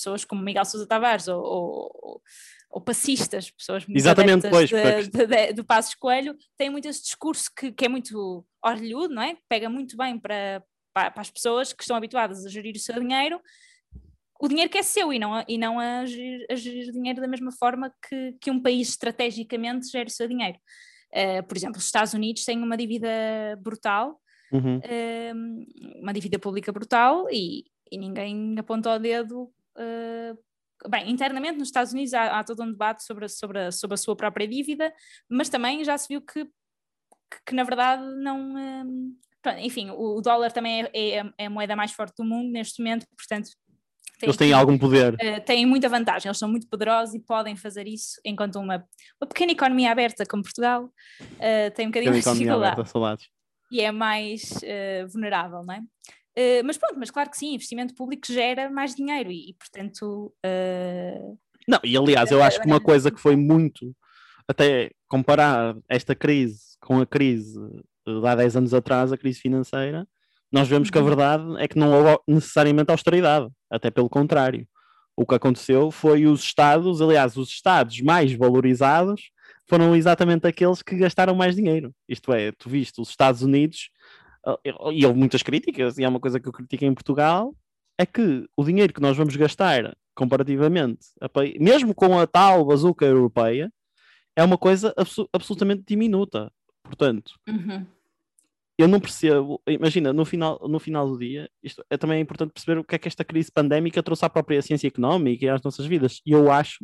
pessoas 0.01 0.25
como 0.25 0.43
Miguel 0.43 0.65
Sousa 0.65 0.87
Tavares 0.87 1.29
ou, 1.29 1.43
ou, 1.43 2.23
ou 2.71 2.81
passistas, 2.81 3.51
pessoas 3.51 3.87
muito 3.87 3.99
Exatamente, 3.99 4.49
pois, 4.49 4.71
de, 4.71 5.09
de, 5.09 5.27
de, 5.27 5.53
do 5.53 5.65
Passos 5.65 5.95
Coelho, 5.95 6.37
têm 6.57 6.71
muito 6.71 6.89
esse 6.89 7.03
discurso 7.03 7.51
que, 7.55 7.71
que 7.71 7.85
é 7.85 7.89
muito 7.89 8.45
orlhudo, 8.65 9.15
não 9.15 9.23
é? 9.23 9.37
Pega 9.49 9.69
muito 9.69 9.97
bem 9.97 10.19
para, 10.19 10.63
para, 10.95 11.11
para, 11.11 11.21
as 11.21 11.31
pessoas 11.31 11.73
que 11.73 11.83
estão 11.83 11.97
habituadas 11.97 12.47
a 12.47 12.49
gerir 12.49 12.75
o 12.75 12.79
seu 12.79 12.99
dinheiro, 12.99 13.41
o 14.41 14.49
dinheiro 14.49 14.71
que 14.71 14.79
é 14.79 14.83
seu 14.83 15.13
e 15.13 15.19
não 15.19 15.35
a, 15.35 15.45
e 15.47 15.59
não 15.59 15.79
a, 15.79 16.07
gerir, 16.07 16.47
a 16.51 16.55
gerir 16.55 16.93
dinheiro 16.93 17.21
da 17.21 17.29
mesma 17.29 17.53
forma 17.53 17.93
que, 18.09 18.37
que 18.41 18.51
um 18.51 18.61
país 18.61 18.89
estrategicamente 18.89 19.89
gera 19.89 20.09
o 20.09 20.11
seu 20.11 20.27
dinheiro. 20.27 20.59
Uh, 21.13 21.43
por 21.47 21.57
exemplo, 21.57 21.79
os 21.79 21.85
Estados 21.85 22.15
Unidos 22.15 22.45
têm 22.45 22.63
uma 22.63 22.77
dívida 22.77 23.09
brutal, 23.61 24.21
uhum. 24.53 24.79
uh, 24.79 26.01
uma 26.03 26.13
dívida 26.13 26.39
pública 26.39 26.73
brutal 26.73 27.27
e, 27.31 27.65
e 27.91 27.99
ninguém 27.99 28.55
aponta 28.59 28.95
o 28.95 28.99
dedo 28.99 29.43
uh, 29.77 30.39
bem, 30.89 31.11
internamente 31.11 31.59
nos 31.59 31.69
Estados 31.69 31.93
Unidos 31.93 32.15
há, 32.15 32.39
há 32.39 32.45
todo 32.45 32.63
um 32.63 32.71
debate 32.71 33.05
sobre, 33.05 33.29
sobre, 33.29 33.59
a, 33.59 33.73
sobre 33.73 33.95
a 33.95 33.99
sua 33.99 34.17
própria 34.17 34.47
dívida, 34.47 34.93
mas 35.29 35.49
também 35.49 35.85
já 35.85 35.99
se 35.99 36.09
viu 36.09 36.23
que, 36.23 36.45
que, 36.45 37.41
que 37.47 37.55
na 37.55 37.65
verdade 37.65 38.03
não. 38.23 38.55
Um, 38.55 39.17
enfim, 39.59 39.91
o, 39.91 40.19
o, 40.19 40.21
dólar 40.21 40.53
também 40.53 40.83
é, 40.83 40.91
é, 40.93 41.33
é, 41.39 41.47
a 41.47 41.51
moeda 41.51 41.75
mais 41.75 41.93
forte 41.93 42.15
do 42.17 42.25
mundo 42.25 42.51
neste 42.51 42.83
momento, 42.83 43.07
portanto. 43.17 43.51
Tem, 44.21 44.27
eles 44.29 44.37
têm 44.37 44.53
algum 44.53 44.77
poder. 44.77 45.15
Uh, 45.15 45.41
têm 45.47 45.65
muita 45.65 45.89
vantagem, 45.89 46.29
eles 46.29 46.39
são 46.39 46.49
muito 46.49 46.69
poderosos 46.69 47.15
e 47.15 47.19
podem 47.19 47.57
fazer 47.57 47.89
isso, 47.89 48.21
enquanto 48.23 48.57
uma, 48.57 48.85
uma 49.19 49.27
pequena 49.27 49.53
economia 49.53 49.91
aberta 49.91 50.27
como 50.27 50.43
Portugal 50.43 50.85
uh, 50.85 51.71
tem 51.75 51.87
um 51.87 51.91
bocadinho 51.91 52.13
mais 52.13 52.25
dificuldade. 52.25 52.77
E 53.73 53.81
é 53.81 53.91
mais 53.91 54.43
uh, 54.43 55.09
vulnerável, 55.11 55.65
não 55.65 55.75
é? 55.75 55.81
Mas 56.65 56.79
pronto, 56.79 56.99
mas 56.99 57.11
claro 57.11 57.31
que 57.31 57.37
sim, 57.37 57.55
investimento 57.55 57.95
público 57.95 58.33
gera 58.33 58.71
mais 58.71 58.95
dinheiro 58.95 59.31
e, 59.31 59.51
e 59.51 59.55
portanto. 59.55 60.33
Não, 61.69 61.79
e 61.85 61.95
aliás, 61.95 62.31
eu 62.31 62.43
acho 62.43 62.61
que 62.61 62.67
uma 62.67 62.81
coisa 62.81 63.11
que 63.11 63.21
foi 63.21 63.37
muito, 63.37 63.95
até 64.49 64.91
comparar 65.07 65.77
esta 65.87 66.15
crise 66.15 66.79
com 66.81 66.99
a 66.99 67.05
crise 67.05 67.61
de 68.07 68.27
há 68.27 68.35
10 68.35 68.57
anos 68.57 68.73
atrás, 68.73 69.13
a 69.13 69.19
crise 69.19 69.39
financeira, 69.39 70.09
nós 70.51 70.67
vemos 70.67 70.89
que 70.89 70.97
a 70.97 71.01
uhum. 71.01 71.07
verdade 71.07 71.45
é 71.59 71.69
que 71.69 71.79
não 71.79 71.93
houve 71.93 72.19
necessariamente 72.27 72.91
austeridade, 72.91 73.49
até 73.71 73.91
pelo 73.91 74.09
contrário. 74.09 74.67
O 75.17 75.27
que 75.27 75.35
aconteceu 75.35 75.91
foi 75.91 76.27
os 76.27 76.43
Estados, 76.43 77.01
aliás, 77.01 77.37
os 77.37 77.51
Estados 77.51 78.01
mais 78.01 78.33
valorizados 78.33 79.31
foram 79.69 79.95
exatamente 79.95 80.47
aqueles 80.47 80.83
que 80.83 80.97
gastaram 80.97 81.35
mais 81.35 81.55
dinheiro. 81.55 81.95
Isto 82.09 82.33
é, 82.33 82.53
tu 82.53 82.69
viste 82.69 83.01
os 83.01 83.11
Estados 83.11 83.43
Unidos 83.43 83.91
ah, 84.45 84.59
e 84.93 85.05
houve 85.07 85.19
muitas 85.19 85.43
críticas, 85.43 85.99
e 85.99 86.05
é 86.05 86.09
uma 86.09 86.21
coisa 86.21 86.41
que 86.41 86.49
eu 86.49 86.53
critico 86.53 86.85
em 86.85 86.95
Portugal, 86.95 87.55
é 87.99 88.07
que 88.07 88.49
o 88.57 88.65
dinheiro 88.65 88.93
que 88.93 89.01
nós 89.01 89.17
vamos 89.17 89.37
gastar 89.37 89.95
comparativamente, 90.15 91.07
mesmo 91.59 91.95
com 91.95 92.19
a 92.19 92.27
tal 92.27 92.65
bazuca 92.65 93.05
europeia, 93.05 93.73
é 94.35 94.43
uma 94.43 94.57
coisa 94.57 94.95
absolutamente 95.33 95.85
diminuta. 95.87 96.51
Portanto, 96.83 97.33
uhum. 97.47 97.87
Eu 98.81 98.89
não 98.89 99.01
percebo, 99.01 99.61
imagina, 99.67 100.13
no 100.13 100.25
final, 100.25 100.61
no 100.69 100.79
final 100.79 101.09
do 101.09 101.19
dia, 101.19 101.49
isto 101.63 101.85
é 101.91 101.97
também 101.97 102.21
importante 102.21 102.53
perceber 102.53 102.79
o 102.79 102.85
que 102.85 102.95
é 102.95 102.99
que 102.99 103.09
esta 103.09 103.25
crise 103.25 103.51
pandémica 103.53 104.03
trouxe 104.03 104.25
à 104.25 104.31
própria 104.31 104.63
ciência 104.63 104.89
económica 104.89 105.45
e 105.45 105.49
às 105.49 105.63
nossas 105.63 105.87
vidas. 105.87 106.21
E 106.25 106.33
eu 106.33 106.51
acho 106.51 106.79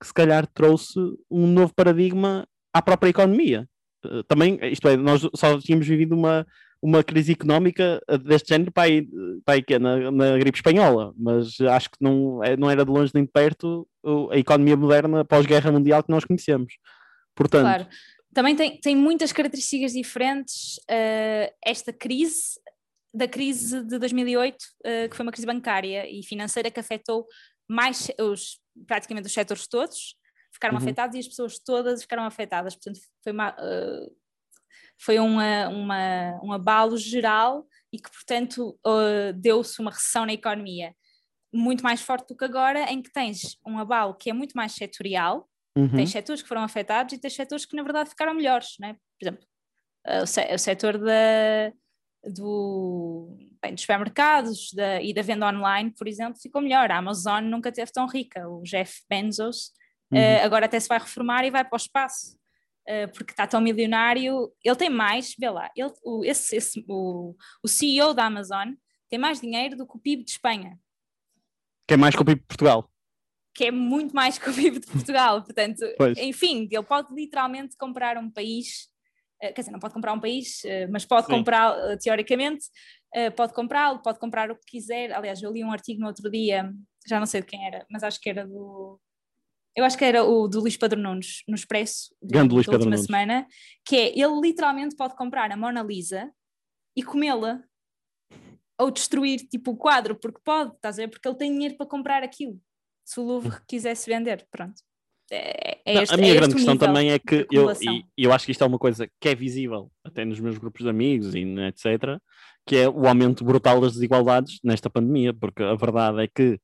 que 0.00 0.06
se 0.06 0.14
calhar 0.14 0.46
trouxe 0.46 0.98
um 1.30 1.46
novo 1.46 1.74
paradigma 1.74 2.46
à 2.72 2.82
própria 2.82 3.10
economia. 3.10 3.68
Eh, 4.04 4.22
também, 4.28 4.58
isto 4.62 4.88
é, 4.88 4.96
nós 4.96 5.28
só 5.34 5.58
tínhamos 5.58 5.86
vivido 5.86 6.14
uma, 6.14 6.46
uma 6.82 7.02
crise 7.02 7.32
económica 7.32 8.00
deste 8.24 8.48
género 8.48 8.70
para 8.72 8.84
aí, 8.84 9.08
para 9.44 9.54
aí 9.54 9.62
que 9.62 9.74
é 9.74 9.78
na, 9.78 10.10
na 10.10 10.38
gripe 10.38 10.58
espanhola, 10.58 11.12
mas 11.16 11.60
acho 11.60 11.90
que 11.90 11.96
não, 12.00 12.42
é, 12.44 12.56
não 12.56 12.70
era 12.70 12.84
de 12.84 12.90
longe 12.90 13.12
nem 13.14 13.24
de 13.24 13.30
perto 13.30 13.88
a 14.30 14.36
economia 14.36 14.76
moderna 14.76 15.24
pós-guerra 15.24 15.72
mundial 15.72 16.02
que 16.02 16.10
nós 16.10 16.24
conhecemos. 16.24 16.74
Portanto, 17.34 17.62
claro. 17.62 17.86
Também 18.34 18.56
tem, 18.56 18.80
tem 18.80 18.96
muitas 18.96 19.32
características 19.32 19.92
diferentes 19.92 20.76
uh, 20.90 21.54
esta 21.64 21.92
crise 21.92 22.60
da 23.14 23.28
crise 23.28 23.84
de 23.84 23.96
2008, 23.96 24.56
uh, 24.56 24.66
eh, 24.84 25.08
que 25.08 25.14
foi 25.14 25.24
uma 25.24 25.30
crise 25.30 25.46
bancária 25.46 26.04
e 26.10 26.20
financeira 26.24 26.68
que 26.68 26.80
afetou 26.80 27.24
mais 27.70 28.10
os, 28.20 28.58
praticamente 28.88 29.28
os 29.28 29.32
setores 29.32 29.68
todos, 29.68 30.16
ficaram 30.52 30.74
uhum. 30.74 30.82
afetados 30.82 31.14
e 31.14 31.20
as 31.20 31.28
pessoas 31.28 31.60
todas 31.60 32.02
ficaram 32.02 32.24
afetadas. 32.24 32.74
Portanto, 32.74 32.98
foi 33.22 33.32
uma, 33.32 33.50
uh, 33.50 34.16
foi 35.00 35.18
uma, 35.20 35.68
uma, 35.68 36.40
um 36.42 36.52
abalo 36.52 36.96
geral 36.96 37.64
e 37.92 37.98
que, 38.00 38.10
portanto, 38.10 38.76
deu-se 39.36 39.80
uma 39.80 39.92
recessão 39.92 40.26
na 40.26 40.32
economia 40.32 40.92
muito 41.52 41.84
mais 41.84 42.00
forte 42.00 42.26
do 42.26 42.36
que 42.36 42.44
agora, 42.44 42.90
em 42.90 43.00
que 43.00 43.12
tens 43.12 43.56
um 43.64 43.78
abalo 43.78 44.16
que 44.16 44.28
é 44.28 44.32
muito 44.32 44.54
mais 44.54 44.72
setorial, 44.72 45.48
uhum. 45.76 45.88
tens 45.88 46.10
setores 46.10 46.42
que 46.42 46.48
foram 46.48 46.62
afetados 46.62 47.12
e 47.12 47.18
tens 47.18 47.34
setores 47.34 47.64
que, 47.64 47.76
na 47.76 47.82
verdade, 47.82 48.10
ficaram 48.10 48.34
melhores, 48.34 48.76
né? 48.80 48.94
por 49.18 49.24
exemplo, 49.24 49.44
uh, 50.06 50.22
o, 50.22 50.26
se 50.26 50.54
o 50.54 50.58
setor 50.58 50.98
da, 50.98 51.72
do, 52.24 53.36
bem, 53.60 53.72
dos 53.72 53.82
supermercados 53.82 54.72
da, 54.72 55.02
e 55.02 55.12
da 55.12 55.22
venda 55.22 55.48
online, 55.48 55.90
por 55.90 56.08
exemplo, 56.08 56.40
ficou 56.40 56.62
melhor. 56.62 56.90
A 56.90 56.98
Amazon 56.98 57.44
nunca 57.44 57.72
teve 57.72 57.92
tão 57.92 58.06
rica. 58.06 58.48
O 58.48 58.62
Jeff 58.62 59.02
Bezos 59.08 59.72
uhum. 60.12 60.18
uh, 60.18 60.44
agora 60.44 60.66
até 60.66 60.78
se 60.78 60.88
vai 60.88 60.98
reformar 60.98 61.44
e 61.44 61.50
vai 61.50 61.64
para 61.64 61.74
o 61.74 61.76
espaço. 61.76 62.36
Uh, 62.86 63.08
porque 63.14 63.32
está 63.32 63.46
tão 63.46 63.62
milionário, 63.62 64.52
ele 64.62 64.76
tem 64.76 64.90
mais, 64.90 65.34
vê 65.38 65.48
lá, 65.48 65.70
ele, 65.74 65.90
o, 66.04 66.22
esse, 66.22 66.54
esse, 66.54 66.84
o, 66.86 67.34
o 67.62 67.66
CEO 67.66 68.12
da 68.12 68.26
Amazon 68.26 68.74
tem 69.08 69.18
mais 69.18 69.40
dinheiro 69.40 69.74
do 69.74 69.86
que 69.86 69.96
o 69.96 69.98
PIB 69.98 70.22
de 70.22 70.32
Espanha. 70.32 70.78
Que 71.88 71.94
é 71.94 71.96
mais 71.96 72.14
que 72.14 72.20
o 72.20 72.24
PIB 72.26 72.42
de 72.42 72.46
Portugal. 72.46 72.90
Que 73.54 73.66
é 73.66 73.70
muito 73.70 74.14
mais 74.14 74.38
que 74.38 74.50
o 74.50 74.54
PIB 74.54 74.80
de 74.80 74.86
Portugal, 74.86 75.42
portanto, 75.42 75.80
pois. 75.96 76.18
enfim, 76.18 76.68
ele 76.70 76.82
pode 76.82 77.14
literalmente 77.14 77.76
comprar 77.76 78.18
um 78.18 78.30
país, 78.30 78.88
uh, 79.42 79.54
quer 79.54 79.60
dizer, 79.60 79.70
não 79.70 79.78
pode 79.78 79.94
comprar 79.94 80.12
um 80.12 80.20
país, 80.20 80.62
uh, 80.64 80.90
mas 80.90 81.04
pode 81.04 81.26
comprar, 81.28 81.96
teoricamente, 81.98 82.66
pode 83.36 83.54
comprá-lo, 83.54 84.02
pode 84.02 84.18
comprar 84.18 84.50
o 84.50 84.56
que 84.56 84.66
quiser. 84.66 85.12
Aliás, 85.12 85.40
eu 85.40 85.52
li 85.52 85.62
um 85.62 85.70
artigo 85.70 86.00
no 86.00 86.08
outro 86.08 86.28
dia, 86.28 86.68
já 87.06 87.20
não 87.20 87.26
sei 87.26 87.42
de 87.42 87.46
quem 87.46 87.64
era, 87.64 87.86
mas 87.88 88.02
acho 88.02 88.20
que 88.20 88.28
era 88.28 88.44
do 88.44 88.98
eu 89.76 89.84
acho 89.84 89.98
que 89.98 90.04
era 90.04 90.22
o 90.22 90.46
do 90.46 90.60
Luís 90.60 90.76
Padre 90.76 91.00
Nunes, 91.00 91.42
no 91.48 91.54
Expresso, 91.54 92.14
Grande 92.22 92.54
Luís 92.54 92.66
da 92.66 92.72
última 92.72 92.90
Nunes. 92.90 93.06
semana, 93.06 93.46
que 93.84 93.96
é, 93.96 94.08
ele 94.10 94.40
literalmente 94.40 94.94
pode 94.94 95.16
comprar 95.16 95.50
a 95.50 95.56
Mona 95.56 95.82
Lisa 95.82 96.30
e 96.96 97.02
comê-la, 97.02 97.60
ou 98.78 98.90
destruir, 98.90 99.40
tipo, 99.48 99.72
o 99.72 99.76
quadro, 99.76 100.16
porque 100.16 100.40
pode, 100.44 100.74
estás 100.74 100.98
a 100.98 101.02
ver? 101.02 101.08
Porque 101.08 101.26
ele 101.26 101.36
tem 101.36 101.52
dinheiro 101.52 101.76
para 101.76 101.86
comprar 101.86 102.22
aquilo, 102.22 102.60
se 103.04 103.20
o 103.20 103.22
Louvre 103.22 103.56
quisesse 103.68 104.08
vender, 104.08 104.46
pronto. 104.50 104.74
É, 105.30 105.78
é 105.86 106.02
este, 106.02 106.14
a 106.14 106.18
minha 106.18 106.32
é 106.32 106.36
grande 106.36 106.54
questão 106.54 106.76
também 106.76 107.10
é 107.10 107.18
que 107.18 107.46
eu, 107.50 107.70
e, 107.72 108.04
eu 108.16 108.32
acho 108.32 108.44
que 108.44 108.52
isto 108.52 108.62
é 108.62 108.66
uma 108.66 108.78
coisa 108.78 109.08
que 109.18 109.28
é 109.28 109.34
visível 109.34 109.90
até 110.04 110.24
nos 110.24 110.38
meus 110.38 110.58
grupos 110.58 110.82
de 110.82 110.90
amigos 110.90 111.34
e 111.34 111.44
etc, 111.66 112.18
que 112.66 112.76
é 112.76 112.88
o 112.88 113.06
aumento 113.06 113.44
brutal 113.44 113.80
das 113.80 113.94
desigualdades 113.94 114.58
nesta 114.62 114.90
pandemia, 114.90 115.32
porque 115.32 115.62
a 115.62 115.74
verdade 115.74 116.22
é 116.22 116.28
que 116.28 116.58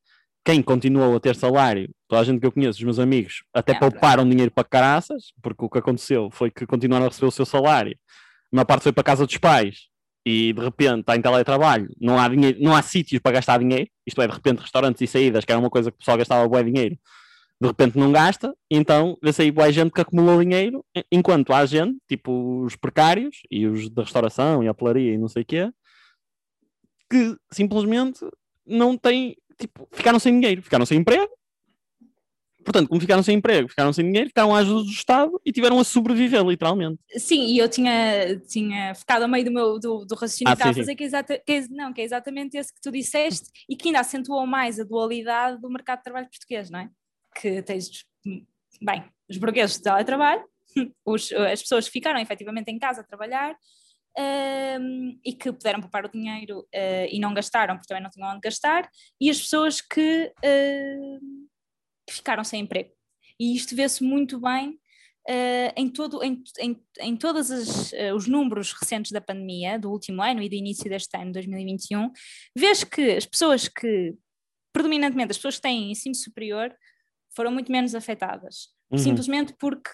quem 0.44 0.62
continuou 0.62 1.16
a 1.16 1.20
ter 1.20 1.36
salário, 1.36 1.90
toda 2.08 2.20
a 2.20 2.24
gente 2.24 2.40
que 2.40 2.46
eu 2.46 2.52
conheço, 2.52 2.78
os 2.78 2.84
meus 2.84 2.98
amigos, 2.98 3.42
até 3.52 3.72
é, 3.72 3.78
pouparam 3.78 4.28
dinheiro 4.28 4.50
para 4.50 4.64
caraças, 4.64 5.32
porque 5.42 5.64
o 5.64 5.68
que 5.68 5.78
aconteceu 5.78 6.30
foi 6.30 6.50
que 6.50 6.66
continuaram 6.66 7.06
a 7.06 7.08
receber 7.08 7.26
o 7.26 7.30
seu 7.30 7.44
salário. 7.44 7.96
Uma 8.50 8.64
parte 8.64 8.82
foi 8.82 8.92
para 8.92 9.02
a 9.02 9.04
casa 9.04 9.26
dos 9.26 9.36
pais 9.36 9.89
e 10.24 10.52
de 10.52 10.60
repente 10.60 11.00
está 11.00 11.16
em 11.16 11.22
teletrabalho, 11.22 11.88
não 12.00 12.18
há 12.18 12.28
dinheiro, 12.28 12.58
não 12.60 12.74
há 12.74 12.82
sítios 12.82 13.20
para 13.20 13.32
gastar 13.32 13.58
dinheiro, 13.58 13.88
isto 14.06 14.20
é, 14.20 14.26
de 14.26 14.34
repente 14.34 14.60
restaurantes 14.60 15.00
e 15.00 15.06
saídas, 15.06 15.44
que 15.44 15.52
era 15.52 15.58
uma 15.58 15.70
coisa 15.70 15.90
que 15.90 15.96
o 15.96 15.98
pessoal 15.98 16.18
gastava 16.18 16.48
bom 16.48 16.62
dinheiro, 16.62 16.96
de 17.60 17.66
repente 17.66 17.98
não 17.98 18.10
gasta, 18.12 18.54
então 18.70 19.16
vê-se 19.22 19.42
aí 19.42 19.50
boa 19.50 19.70
gente 19.70 19.92
que 19.92 20.00
acumulou 20.00 20.42
dinheiro, 20.42 20.84
enquanto 21.10 21.52
há 21.52 21.64
gente, 21.66 21.98
tipo 22.08 22.64
os 22.64 22.76
precários 22.76 23.42
e 23.50 23.66
os 23.66 23.88
da 23.90 24.02
restauração 24.02 24.62
e 24.62 24.68
a 24.68 24.70
hotelaria 24.70 25.14
e 25.14 25.18
não 25.18 25.28
sei 25.28 25.42
o 25.42 25.46
quê, 25.46 25.70
que 27.10 27.36
simplesmente 27.50 28.20
não 28.66 28.96
têm 28.96 29.36
tipo, 29.60 29.86
ficaram 29.92 30.18
sem 30.18 30.40
dinheiro, 30.40 30.62
ficaram 30.62 30.86
sem 30.86 30.98
emprego. 30.98 31.30
Portanto, 32.64 32.88
como 32.88 33.00
ficaram 33.00 33.22
sem 33.22 33.36
emprego, 33.36 33.68
ficaram 33.68 33.92
sem 33.92 34.04
dinheiro, 34.04 34.28
ficaram 34.28 34.54
à 34.54 34.58
ajuda 34.58 34.84
do 34.84 34.90
Estado 34.90 35.40
e 35.44 35.52
tiveram 35.52 35.78
a 35.78 35.84
sobreviver, 35.84 36.42
literalmente. 36.42 36.98
Sim, 37.16 37.46
e 37.46 37.58
eu 37.58 37.68
tinha, 37.68 38.38
tinha 38.48 38.94
ficado 38.94 39.22
a 39.22 39.28
meio 39.28 39.44
do 39.44 39.50
meu 39.50 39.78
do, 39.78 40.04
do 40.04 40.14
raciocínio 40.14 40.52
ah, 40.52 40.56
que 40.56 40.62
estava 40.62 40.70
a 40.70 40.74
fazer, 40.74 40.94
que 40.94 41.02
é, 41.02 41.06
exata, 41.06 41.42
que 41.44 41.52
é, 41.52 41.66
não, 41.70 41.92
que 41.92 42.00
é 42.00 42.04
exatamente 42.04 42.56
esse 42.56 42.72
que 42.74 42.80
tu 42.80 42.90
disseste 42.90 43.50
e 43.68 43.74
que 43.74 43.88
ainda 43.88 44.00
acentuou 44.00 44.46
mais 44.46 44.78
a 44.78 44.84
dualidade 44.84 45.60
do 45.60 45.70
mercado 45.70 45.98
de 45.98 46.04
trabalho 46.04 46.28
português, 46.28 46.70
não 46.70 46.80
é? 46.80 46.90
Que 47.34 47.62
tens, 47.62 48.04
bem, 48.80 49.04
os 49.28 49.36
burgueses 49.36 49.76
de 49.76 49.82
teletrabalho, 49.82 50.44
os, 51.04 51.32
as 51.32 51.62
pessoas 51.62 51.86
que 51.86 51.92
ficaram 51.92 52.20
efetivamente 52.20 52.70
em 52.70 52.78
casa 52.78 53.00
a 53.00 53.04
trabalhar 53.04 53.56
um, 54.18 55.18
e 55.24 55.32
que 55.32 55.52
puderam 55.52 55.80
poupar 55.80 56.04
o 56.04 56.10
dinheiro 56.10 56.60
uh, 56.60 57.06
e 57.10 57.20
não 57.20 57.32
gastaram 57.32 57.76
porque 57.76 57.88
também 57.88 58.02
não 58.02 58.10
tinham 58.10 58.28
onde 58.28 58.40
gastar, 58.40 58.88
e 59.20 59.30
as 59.30 59.40
pessoas 59.40 59.80
que, 59.80 60.32
uh, 60.44 61.48
que 62.10 62.16
ficaram 62.16 62.42
sem 62.42 62.62
emprego. 62.62 62.90
E 63.38 63.54
isto 63.54 63.74
vê-se 63.74 64.02
muito 64.02 64.38
bem 64.40 64.70
uh, 64.70 65.72
em, 65.76 65.88
todo, 65.88 66.22
em, 66.22 66.42
em, 66.58 66.82
em 67.00 67.16
todos 67.16 67.48
os 68.14 68.26
números 68.26 68.72
recentes 68.72 69.12
da 69.12 69.20
pandemia, 69.20 69.78
do 69.78 69.90
último 69.90 70.20
ano 70.22 70.42
e 70.42 70.48
do 70.48 70.54
início 70.54 70.90
deste 70.90 71.16
ano, 71.16 71.32
2021, 71.32 72.10
vês 72.54 72.84
que 72.84 73.12
as 73.12 73.24
pessoas 73.24 73.68
que, 73.68 74.14
predominantemente 74.72 75.30
as 75.30 75.38
pessoas 75.38 75.56
que 75.56 75.62
têm 75.62 75.92
ensino 75.92 76.14
superior, 76.14 76.74
foram 77.34 77.52
muito 77.52 77.70
menos 77.70 77.94
afetadas. 77.94 78.68
Uhum. 78.90 78.98
Simplesmente 78.98 79.54
porque 79.58 79.90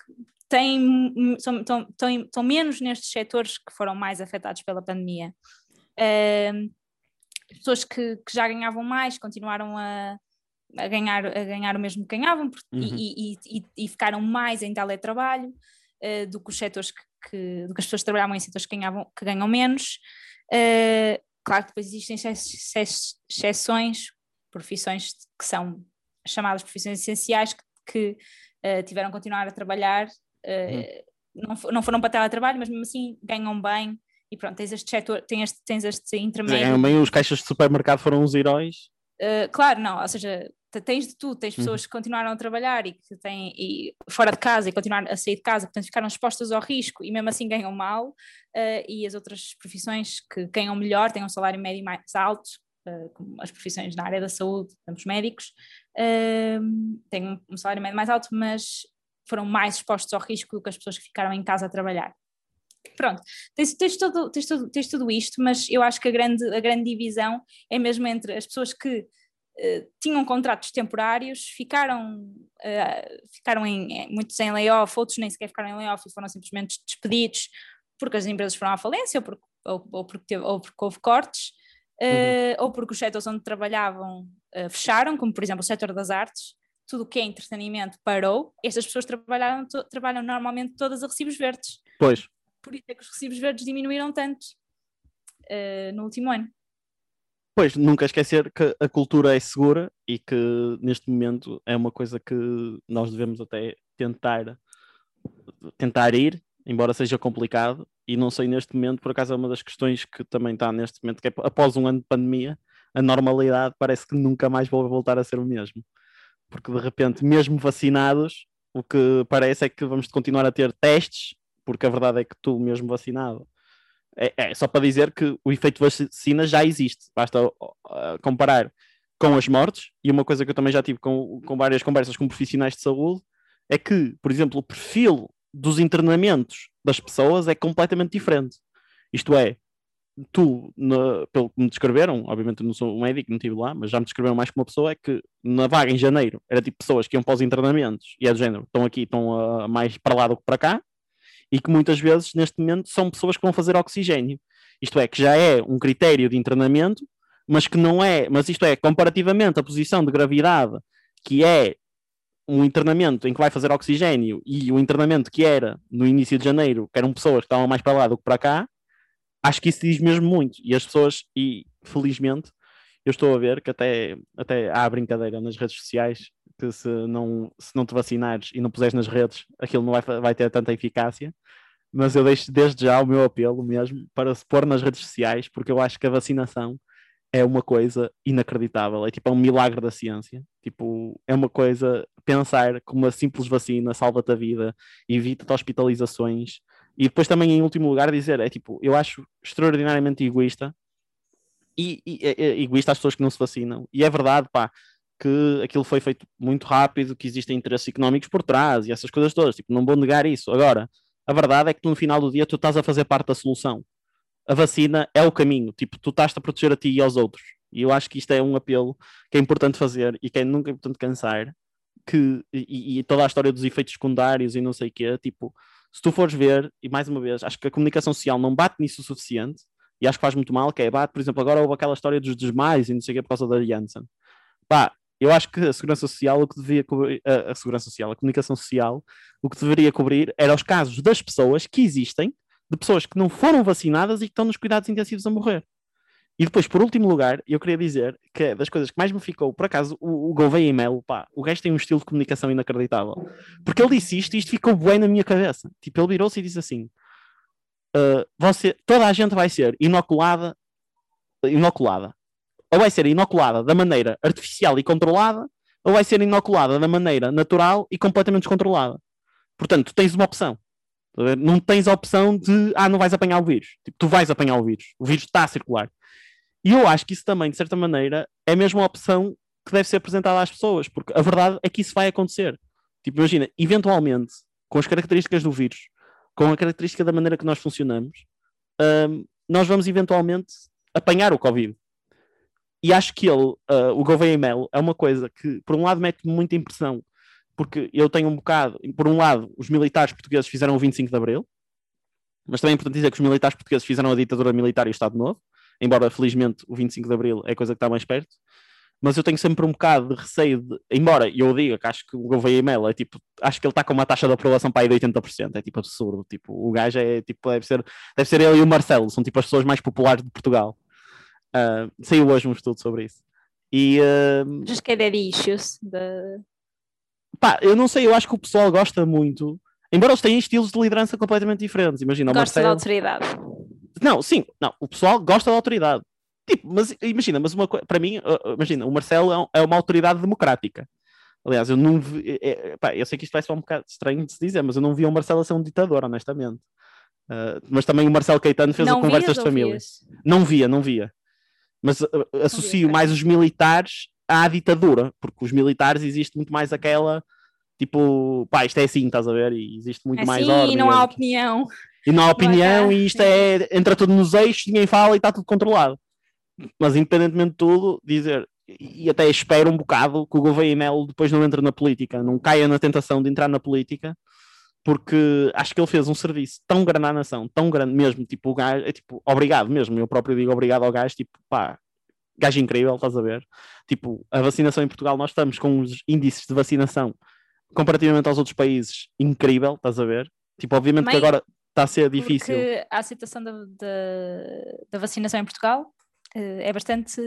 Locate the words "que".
3.58-3.72, 7.84-8.16, 8.16-8.32, 12.06-12.16, 16.40-16.50, 16.90-17.02, 17.30-17.66, 17.74-17.80, 18.02-18.06, 18.66-18.76, 19.16-19.24, 21.64-21.70, 25.38-25.44, 27.52-27.62, 27.86-28.16, 29.10-29.16, 41.84-41.90, 42.94-43.16, 50.32-50.46, 60.62-60.68, 60.98-61.04, 66.00-66.08, 68.72-69.06, 87.06-87.18, 92.94-93.02, 98.52-98.76, 100.18-100.36, 102.20-102.34, 110.04-110.22, 111.22-111.28, 114.06-114.14, 118.82-119.24, 119.70-119.86, 122.24-122.36, 125.12-125.38, 130.44-130.50, 133.78-134.14, 141.50-141.60, 144.50-144.58, 144.94-145.22, 147.08-147.16, 150.36-150.42, 151.60-151.70, 153.36-153.42, 155.08-155.22, 157.66-157.78, 161.24-161.44, 163.34-163.40, 165.30-165.44, 166.92-166.98, 167.40-167.46, 168.16-168.22, 169.60-169.68, 173.60-173.70, 176.58-176.70, 185.98-186.06, 192.80-192.92, 203.14-203.22, 205.18-205.60, 207.16-207.26, 211.74-211.80, 218.08-218.18, 219.30-219.38, 220.30-220.38, 222.06-222.42, 227.58-227.66, 230.18-230.22, 230.72-230.82, 235.50-235.60, 236.48-236.60, 239.48-239.58, 241.66-241.82, 243.06-243.18, 244.26-244.32, 248.34-248.42, 248.90-248.98, 277.06-277.14, 279.64-279.72, 281.70-281.80, 287.38-287.46, 293.14-293.28, 295.28-295.60, 303.10-303.16, 307.74-307.76, 311.78-311.86, 312.06-312.16, 313.60-313.66, 324.82-324.92, 328.28-328.34, 343.18-343.24, 370.26-370.38, 375.74-375.80, 391.10-391.16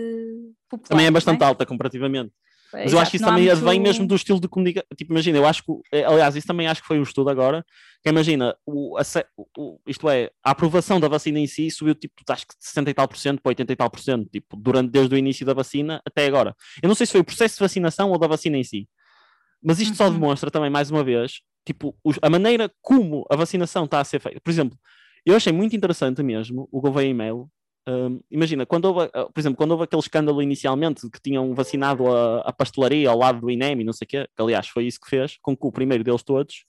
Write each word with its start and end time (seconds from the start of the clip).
popular. 0.69 0.87
Também 0.87 1.07
é 1.07 1.11
bastante 1.11 1.43
é? 1.43 1.45
alta 1.45 1.65
comparativamente. 1.65 2.31
Mas 2.71 2.93
eu 2.93 2.99
acho 2.99 3.11
que 3.11 3.17
isso 3.17 3.25
também 3.25 3.45
muito... 3.45 3.65
vem 3.65 3.79
mesmo 3.79 4.05
do 4.05 4.15
estilo 4.15 4.39
de 4.39 4.47
comunicação. 4.47 4.87
Tipo, 4.95 5.11
imagina, 5.11 5.37
eu 5.37 5.45
acho 5.45 5.63
que, 5.63 5.71
eh, 5.91 6.03
aliás, 6.03 6.35
isso 6.35 6.47
também 6.47 6.67
acho 6.67 6.81
que 6.81 6.87
foi 6.87 6.99
um 6.99 7.03
estudo 7.03 7.29
agora, 7.29 7.65
que 8.03 8.09
imagina, 8.09 8.55
o, 8.65 8.97
a, 8.97 9.01
o, 9.57 9.79
isto 9.87 10.07
é, 10.09 10.29
a 10.43 10.51
aprovação 10.51 10.99
da 10.99 11.07
vacina 11.07 11.39
em 11.39 11.47
si 11.47 11.69
subiu 11.71 11.95
tipo, 11.95 12.13
acho 12.29 12.47
que 12.47 12.57
de 12.57 12.65
60 12.65 12.89
e 12.89 12.93
tal 12.93 13.07
por 13.07 13.17
cento 13.17 13.41
para 13.41 13.49
80 13.49 13.73
e 13.73 13.75
tal 13.75 13.89
por 13.89 13.99
cento, 13.99 14.29
tipo, 14.29 14.55
durante, 14.55 14.91
desde 14.91 15.15
o 15.15 15.17
início 15.17 15.45
da 15.45 15.53
vacina 15.53 16.01
até 16.05 16.25
agora. 16.27 16.55
Eu 16.81 16.87
não 16.87 16.95
sei 16.95 17.05
se 17.05 17.11
foi 17.11 17.21
o 17.21 17.25
processo 17.25 17.55
de 17.55 17.61
vacinação 17.61 18.11
ou 18.11 18.19
da 18.19 18.27
vacina 18.27 18.57
em 18.57 18.63
si, 18.63 18.87
mas 19.63 19.79
isto 19.79 19.91
uhum. 19.91 19.97
só 19.97 20.09
demonstra 20.09 20.51
também, 20.51 20.69
mais 20.69 20.91
uma 20.91 21.03
vez, 21.03 21.41
tipo, 21.65 21.95
a 22.21 22.29
maneira 22.29 22.71
como 22.81 23.25
a 23.29 23.35
vacinação 23.35 23.85
está 23.85 23.99
a 23.99 24.03
ser 24.03 24.19
feita. 24.19 24.39
Por 24.41 24.49
exemplo, 24.49 24.77
eu 25.25 25.35
achei 25.35 25.51
muito 25.51 25.75
interessante 25.75 26.23
mesmo 26.23 26.67
o 26.71 26.79
Gouveia 26.79 27.09
e-mail 27.09 27.49
imagina, 28.29 28.65
quando 28.65 28.85
houve, 28.85 29.09
ah, 29.13 29.25
por 29.25 29.39
exemplo, 29.39 29.57
quando 29.57 29.71
houve 29.71 29.83
aquele 29.83 30.01
escândalo 30.01 30.41
inicialmente 30.41 31.09
que 31.09 31.21
tinham 31.21 31.53
vacinado 31.53 32.07
a, 32.13 32.41
a 32.41 32.53
pastelaria 32.53 33.09
ao 33.09 33.17
lado 33.17 33.41
do 33.41 33.49
INEM 33.49 33.81
e 33.81 33.83
não 33.83 33.93
sei 33.93 34.05
o 34.05 34.07
quê, 34.07 34.27
que 34.35 34.41
aliás 34.41 34.67
foi 34.67 34.85
isso 34.85 34.99
que 34.99 35.09
fez, 35.09 35.37
com 35.41 35.55
que 35.55 35.65
o 35.65 35.71
primeiro 35.71 36.03
deles 36.03 36.23
todos, 36.23 36.65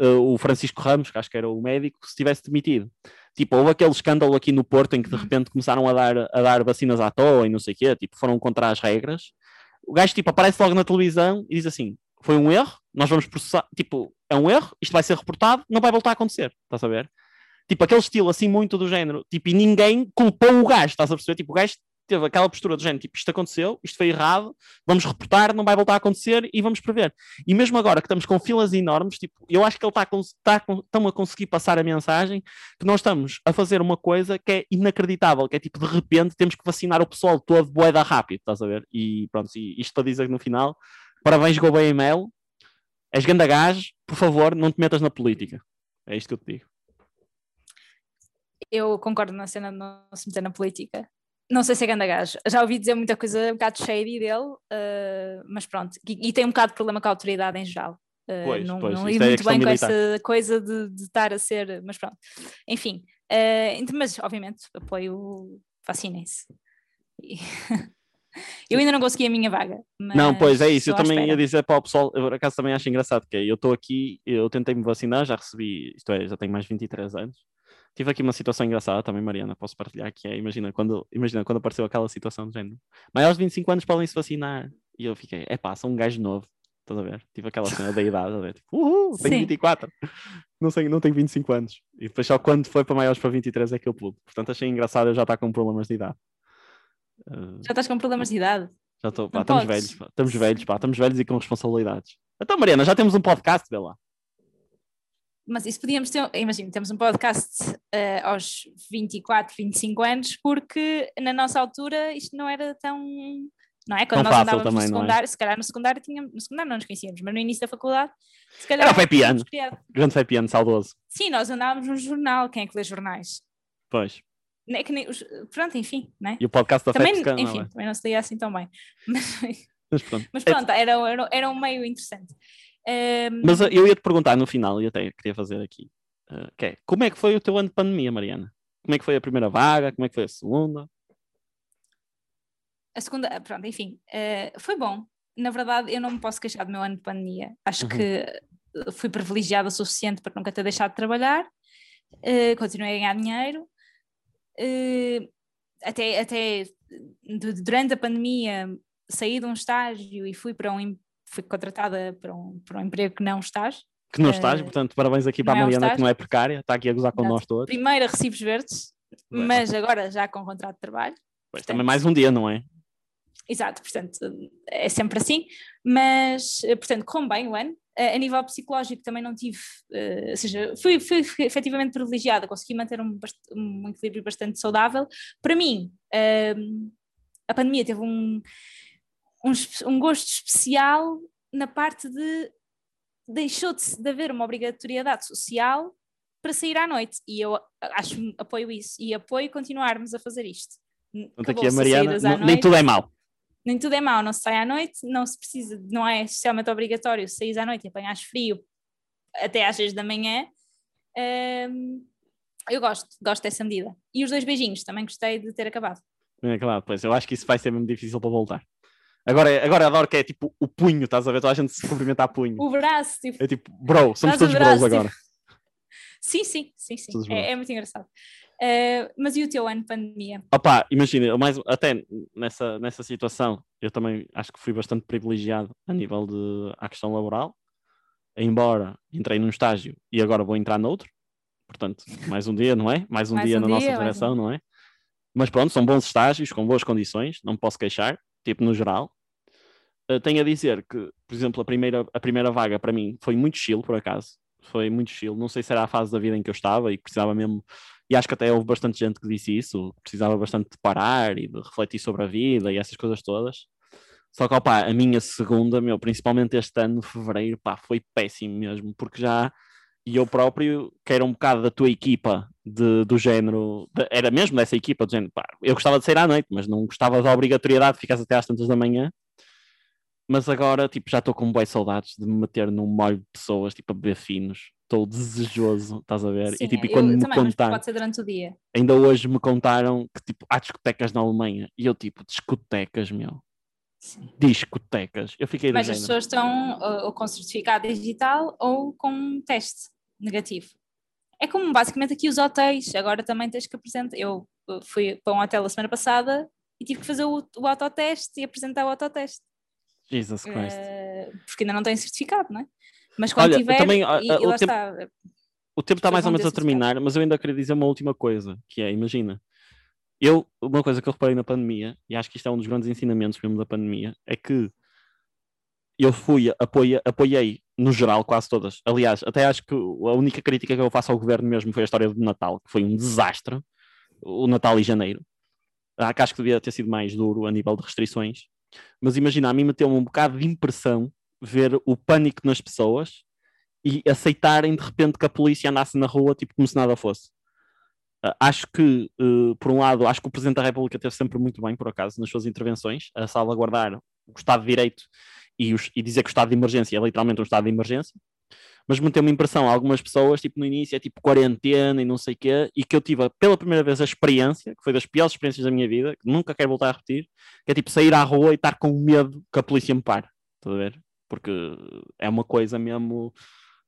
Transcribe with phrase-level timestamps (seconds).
[0.00, 2.90] uh, o Francisco Ramos, que acho que era o médico, se tivesse demitido.
[3.36, 6.42] Tipo, houve aquele escândalo aqui no Porto em que de repente começaram a dar, a
[6.42, 9.32] dar vacinas à toa e não sei o quê, tipo, foram contra as regras.
[9.86, 13.26] O gajo, tipo, aparece logo na televisão e diz assim: foi um erro, nós vamos
[13.26, 16.82] processar, tipo, é um erro, isto vai ser reportado, não vai voltar a acontecer, estás
[16.82, 17.10] a ver?
[17.68, 19.24] Tipo, aquele estilo assim muito do género.
[19.30, 21.36] Tipo, e ninguém culpou o gajo, estás a perceber?
[21.36, 21.74] Tipo, o gajo
[22.06, 24.54] teve aquela postura do género, tipo, isto aconteceu, isto foi errado,
[24.86, 27.14] vamos reportar, não vai voltar a acontecer e vamos prever.
[27.46, 30.04] E mesmo agora que estamos com filas enormes, tipo, eu acho que ele está
[30.42, 32.42] tá, tá, a conseguir passar a mensagem
[32.78, 36.36] que nós estamos a fazer uma coisa que é inacreditável, que é tipo, de repente
[36.36, 38.86] temos que vacinar o pessoal todo boeda rápido, estás a ver?
[38.92, 40.76] E pronto, e isto para dizer no final,
[41.22, 42.28] parabéns Gouveia e Mel,
[43.12, 45.60] és ganda gás, por favor, não te metas na política.
[46.06, 46.73] É isto que eu te digo
[48.74, 51.08] eu concordo na cena de não se meter na política.
[51.50, 52.38] Não sei se é grande gajo.
[52.48, 55.98] Já ouvi dizer muita coisa um bocado shady dele, uh, mas pronto.
[56.08, 57.98] E, e, tem um bocado de problema com a autoridade em geral.
[58.28, 59.86] Uh, pois, não pois, não lido é muito bem militar.
[59.86, 62.16] com essa coisa de, de, estar a ser, mas pronto.
[62.66, 66.46] Enfim, uh, mas obviamente apoio, vacinem-se.
[67.22, 67.36] E...
[68.68, 69.80] Eu ainda não consegui a minha vaga.
[70.00, 70.90] não, pois é isso.
[70.90, 73.44] Eu também ia dizer para o pessoal, eu por acaso também acho engraçado que é,
[73.44, 76.70] eu estou aqui, eu tentei me vacinar, já recebi, isto é, já tenho mais de
[76.70, 77.44] 23 anos,
[77.94, 81.58] Tive aqui uma situação engraçada também, Mariana, posso partilhar, que é, imagina quando, imagina quando
[81.58, 82.76] apareceu aquela situação do género,
[83.14, 84.70] maiores de 25 anos podem se vacinar.
[84.98, 86.46] E eu fiquei, é pá, sou um gajo novo,
[86.80, 87.24] estás a ver?
[87.32, 88.54] Tive aquela cena da idade, a ver?
[88.54, 89.40] Tipo, uhul, tenho Sim.
[89.40, 89.88] 24,
[90.60, 91.82] não, sei, não tenho 25 anos.
[91.96, 94.16] E depois só quando foi para maiores para 23 é que eu pude.
[94.24, 96.16] Portanto, achei engraçado eu já estar com problemas de idade.
[97.28, 97.62] Uh...
[97.64, 98.68] Já estás com problemas de idade?
[99.04, 102.16] Já estou, pá, estamos velhos, pá, estamos velhos, pá, estamos velhos e com responsabilidades.
[102.42, 103.96] Então, Mariana, já temos um podcast, vê lá
[105.46, 111.32] mas isso podíamos ter, imagina, temos um podcast uh, aos 24, 25 anos, porque na
[111.32, 112.98] nossa altura isto não era tão.
[113.86, 114.06] Não é?
[114.06, 114.86] Quando tão nós andávamos também, no é?
[114.86, 115.26] secundário, é?
[115.26, 118.10] se calhar no secundário, tínhamos, no secundário não nos conhecíamos, mas no início da faculdade,
[118.58, 118.86] se calhar.
[118.86, 119.44] Era o Fepiano,
[119.90, 120.94] grande Fepiano, saudoso.
[121.08, 123.42] Sim, nós andávamos no jornal, quem é que lê jornais?
[123.90, 124.22] Pois.
[124.66, 126.38] É que nem os, pronto, enfim, né?
[126.40, 127.68] E o podcast da também, Fepscan, Enfim, não é?
[127.68, 128.66] também não se lia assim tão bem.
[129.06, 129.40] Mas,
[129.90, 132.34] mas pronto, mas pronto era, era, era um meio interessante.
[132.86, 133.42] Um...
[133.44, 135.90] Mas eu ia te perguntar no final, e até queria fazer aqui,
[136.30, 138.52] uh, que é, como é que foi o teu ano de pandemia, Mariana?
[138.82, 139.92] Como é que foi a primeira vaga?
[139.92, 140.90] Como é que foi a segunda?
[142.94, 145.04] A segunda, pronto, enfim, uh, foi bom.
[145.36, 147.56] Na verdade, eu não me posso queixar do meu ano de pandemia.
[147.64, 147.90] Acho uhum.
[147.90, 153.16] que fui privilegiada o suficiente para nunca ter deixado de trabalhar, uh, continuei a ganhar
[153.16, 153.68] dinheiro.
[154.58, 155.28] Uh,
[155.82, 156.64] até, até
[157.64, 158.68] durante a pandemia
[159.08, 160.96] saí de um estágio e fui para um
[161.34, 163.82] fui contratada para um, para um emprego que não estás.
[164.12, 166.60] Que não estás, uh, portanto, parabéns aqui para a é Mariana, que não é precária,
[166.60, 167.66] está aqui a gozar com nós todos.
[167.66, 168.92] Primeiro a recibos verdes,
[169.30, 171.14] Bem, mas agora já com contrato de trabalho.
[171.50, 172.62] Pois portanto, também mais um dia, não é?
[173.48, 174.18] Exato, portanto,
[174.70, 175.46] é sempre assim,
[175.84, 177.76] mas, portanto, correu bem o ano.
[177.96, 179.58] A nível psicológico também não tive,
[179.92, 183.18] uh, ou seja, fui, fui, fui efetivamente privilegiada, consegui manter um,
[183.54, 185.06] um equilíbrio bastante saudável.
[185.40, 186.90] Para mim, uh,
[187.46, 188.40] a pandemia teve um,
[189.44, 189.52] um,
[189.86, 191.20] um gosto especial
[191.52, 192.52] na parte de
[193.28, 195.94] deixou de, de haver uma obrigatoriedade social
[196.42, 200.76] para sair à noite e eu acho apoio isso e apoio continuarmos a fazer isto.
[201.12, 203.10] Portanto, aqui a Mariana, não, nem tudo é mau.
[203.64, 206.68] Nem tudo é mau, não se sai à noite, não se precisa, não é socialmente
[206.68, 208.62] obrigatório sair à noite e apanhar frio
[209.36, 210.46] até às 6 da manhã.
[211.16, 212.04] Um,
[212.70, 213.94] eu gosto, gosto dessa medida.
[214.12, 216.00] E os dois beijinhos, também gostei de ter acabado.
[216.42, 218.62] É claro, pois eu acho que isso vai ser mesmo difícil para voltar.
[219.26, 221.40] Agora, agora adoro que é tipo o punho, estás a ver?
[221.40, 222.56] Toda a gente se cumprimenta a punho.
[222.58, 223.42] O braço, tipo.
[223.42, 225.08] É tipo, bro, somos todos braço, bros agora.
[225.08, 225.24] Tipo...
[226.20, 227.32] Sim, sim, sim, sim.
[227.32, 228.04] É, é, muito engraçado.
[228.62, 230.42] Uh, mas e o teu ano de pandemia?
[230.52, 232.02] Opa, imagina, mais, até
[232.36, 237.12] nessa, nessa situação, eu também acho que fui bastante privilegiado a nível de a questão
[237.12, 237.56] laboral,
[238.36, 241.10] embora entrei num estágio e agora vou entrar noutro,
[241.66, 243.04] portanto, mais um dia, não é?
[243.08, 244.36] Mais um mais dia um na dia, nossa geração, um...
[244.36, 244.60] não é?
[245.34, 249.10] Mas pronto, são bons estágios, com boas condições, não posso queixar tipo no geral.
[250.10, 253.36] Uh, tenho a dizer que, por exemplo, a primeira, a primeira vaga para mim foi
[253.36, 254.36] muito chill, por acaso.
[254.62, 255.36] Foi muito chill.
[255.36, 257.64] Não sei se era a fase da vida em que eu estava e precisava mesmo.
[258.08, 259.94] E acho que até houve bastante gente que disse isso.
[260.02, 263.66] Precisava bastante de parar e de refletir sobre a vida e essas coisas todas.
[264.32, 268.94] Só que, opá, a minha segunda, meu, principalmente este ano, fevereiro, pá, foi péssimo mesmo,
[268.96, 269.52] porque já
[270.06, 274.30] e eu próprio, que era um bocado da tua equipa, de, do género, de, era
[274.30, 277.22] mesmo dessa equipa, do género, pá, eu gostava de sair à noite, mas não gostava
[277.22, 279.10] da obrigatoriedade de ficar até às tantas da manhã.
[280.28, 283.74] Mas agora, tipo, já estou com boas saudades de me meter num molho de pessoas,
[283.74, 284.72] tipo, a beber finos.
[284.82, 286.56] Estou desejoso, estás a ver?
[286.56, 288.54] Sim, e, tipo, e quando me também, contaram, pode ser durante o dia.
[288.74, 291.70] ainda hoje me contaram que, tipo, há discotecas na Alemanha.
[291.76, 293.42] E eu, tipo, discotecas, meu.
[293.98, 294.28] Sim.
[294.38, 295.34] Discotecas.
[295.38, 296.02] Eu fiquei Mas as género.
[296.02, 300.68] pessoas estão ou, ou com certificado digital ou com um teste negativo.
[301.40, 304.16] É como basicamente aqui os hotéis, agora também tens que apresentar.
[304.16, 306.48] Eu uh, fui para um hotel a semana passada
[306.80, 309.42] e tive que fazer o, o autoteste e apresentar o autoteste.
[310.10, 310.76] Jesus Christ.
[310.76, 312.66] Eh, porque ainda não tenho certificado, não é?
[313.18, 315.08] Mas quando Olha, tiver, também, ah, e, ah, e o tempo- está.
[315.76, 318.14] O tempo está mais ou menos a terminar, mas eu ainda queria dizer uma última
[318.14, 319.42] coisa, que é, imagina,
[320.20, 322.66] eu, uma coisa que eu reparei na pandemia, e acho que isto é um dos
[322.66, 324.70] grandes ensinamentos mesmo da pandemia, é que
[325.98, 328.80] eu fui, apoia, apoiei, no geral, quase todas.
[328.84, 331.84] Aliás, até acho que a única crítica que eu faço ao governo mesmo foi a
[331.84, 333.60] história do Natal, que foi um desastre,
[334.22, 335.24] o Natal e janeiro.
[335.96, 338.44] Ah, que acho que devia ter sido mais duro a nível de restrições.
[339.00, 343.22] Mas imagina, a mim meteu-me um bocado de impressão ver o pânico nas pessoas
[343.84, 347.30] e aceitarem de repente que a polícia andasse na rua tipo como se nada fosse.
[348.22, 351.38] Ah, acho que, eh, por um lado, acho que o Presidente da República teve sempre
[351.38, 355.04] muito bem, por acaso, nas suas intervenções, a salvaguardar o Estado de Direito
[355.58, 358.14] e, os- e dizer que o estado de emergência é literalmente um estado de emergência.
[358.86, 362.34] Mas me uma impressão algumas pessoas, tipo no início, é tipo quarentena e não sei
[362.34, 365.32] o quê, e que eu tive pela primeira vez a experiência, que foi das piores
[365.32, 367.26] experiências da minha vida, que nunca quero voltar a repetir,
[367.64, 370.28] que é tipo sair à rua e estar com medo que a polícia me pare.
[370.56, 371.00] Estás a ver?
[371.28, 371.50] Porque
[372.18, 373.32] é uma coisa mesmo.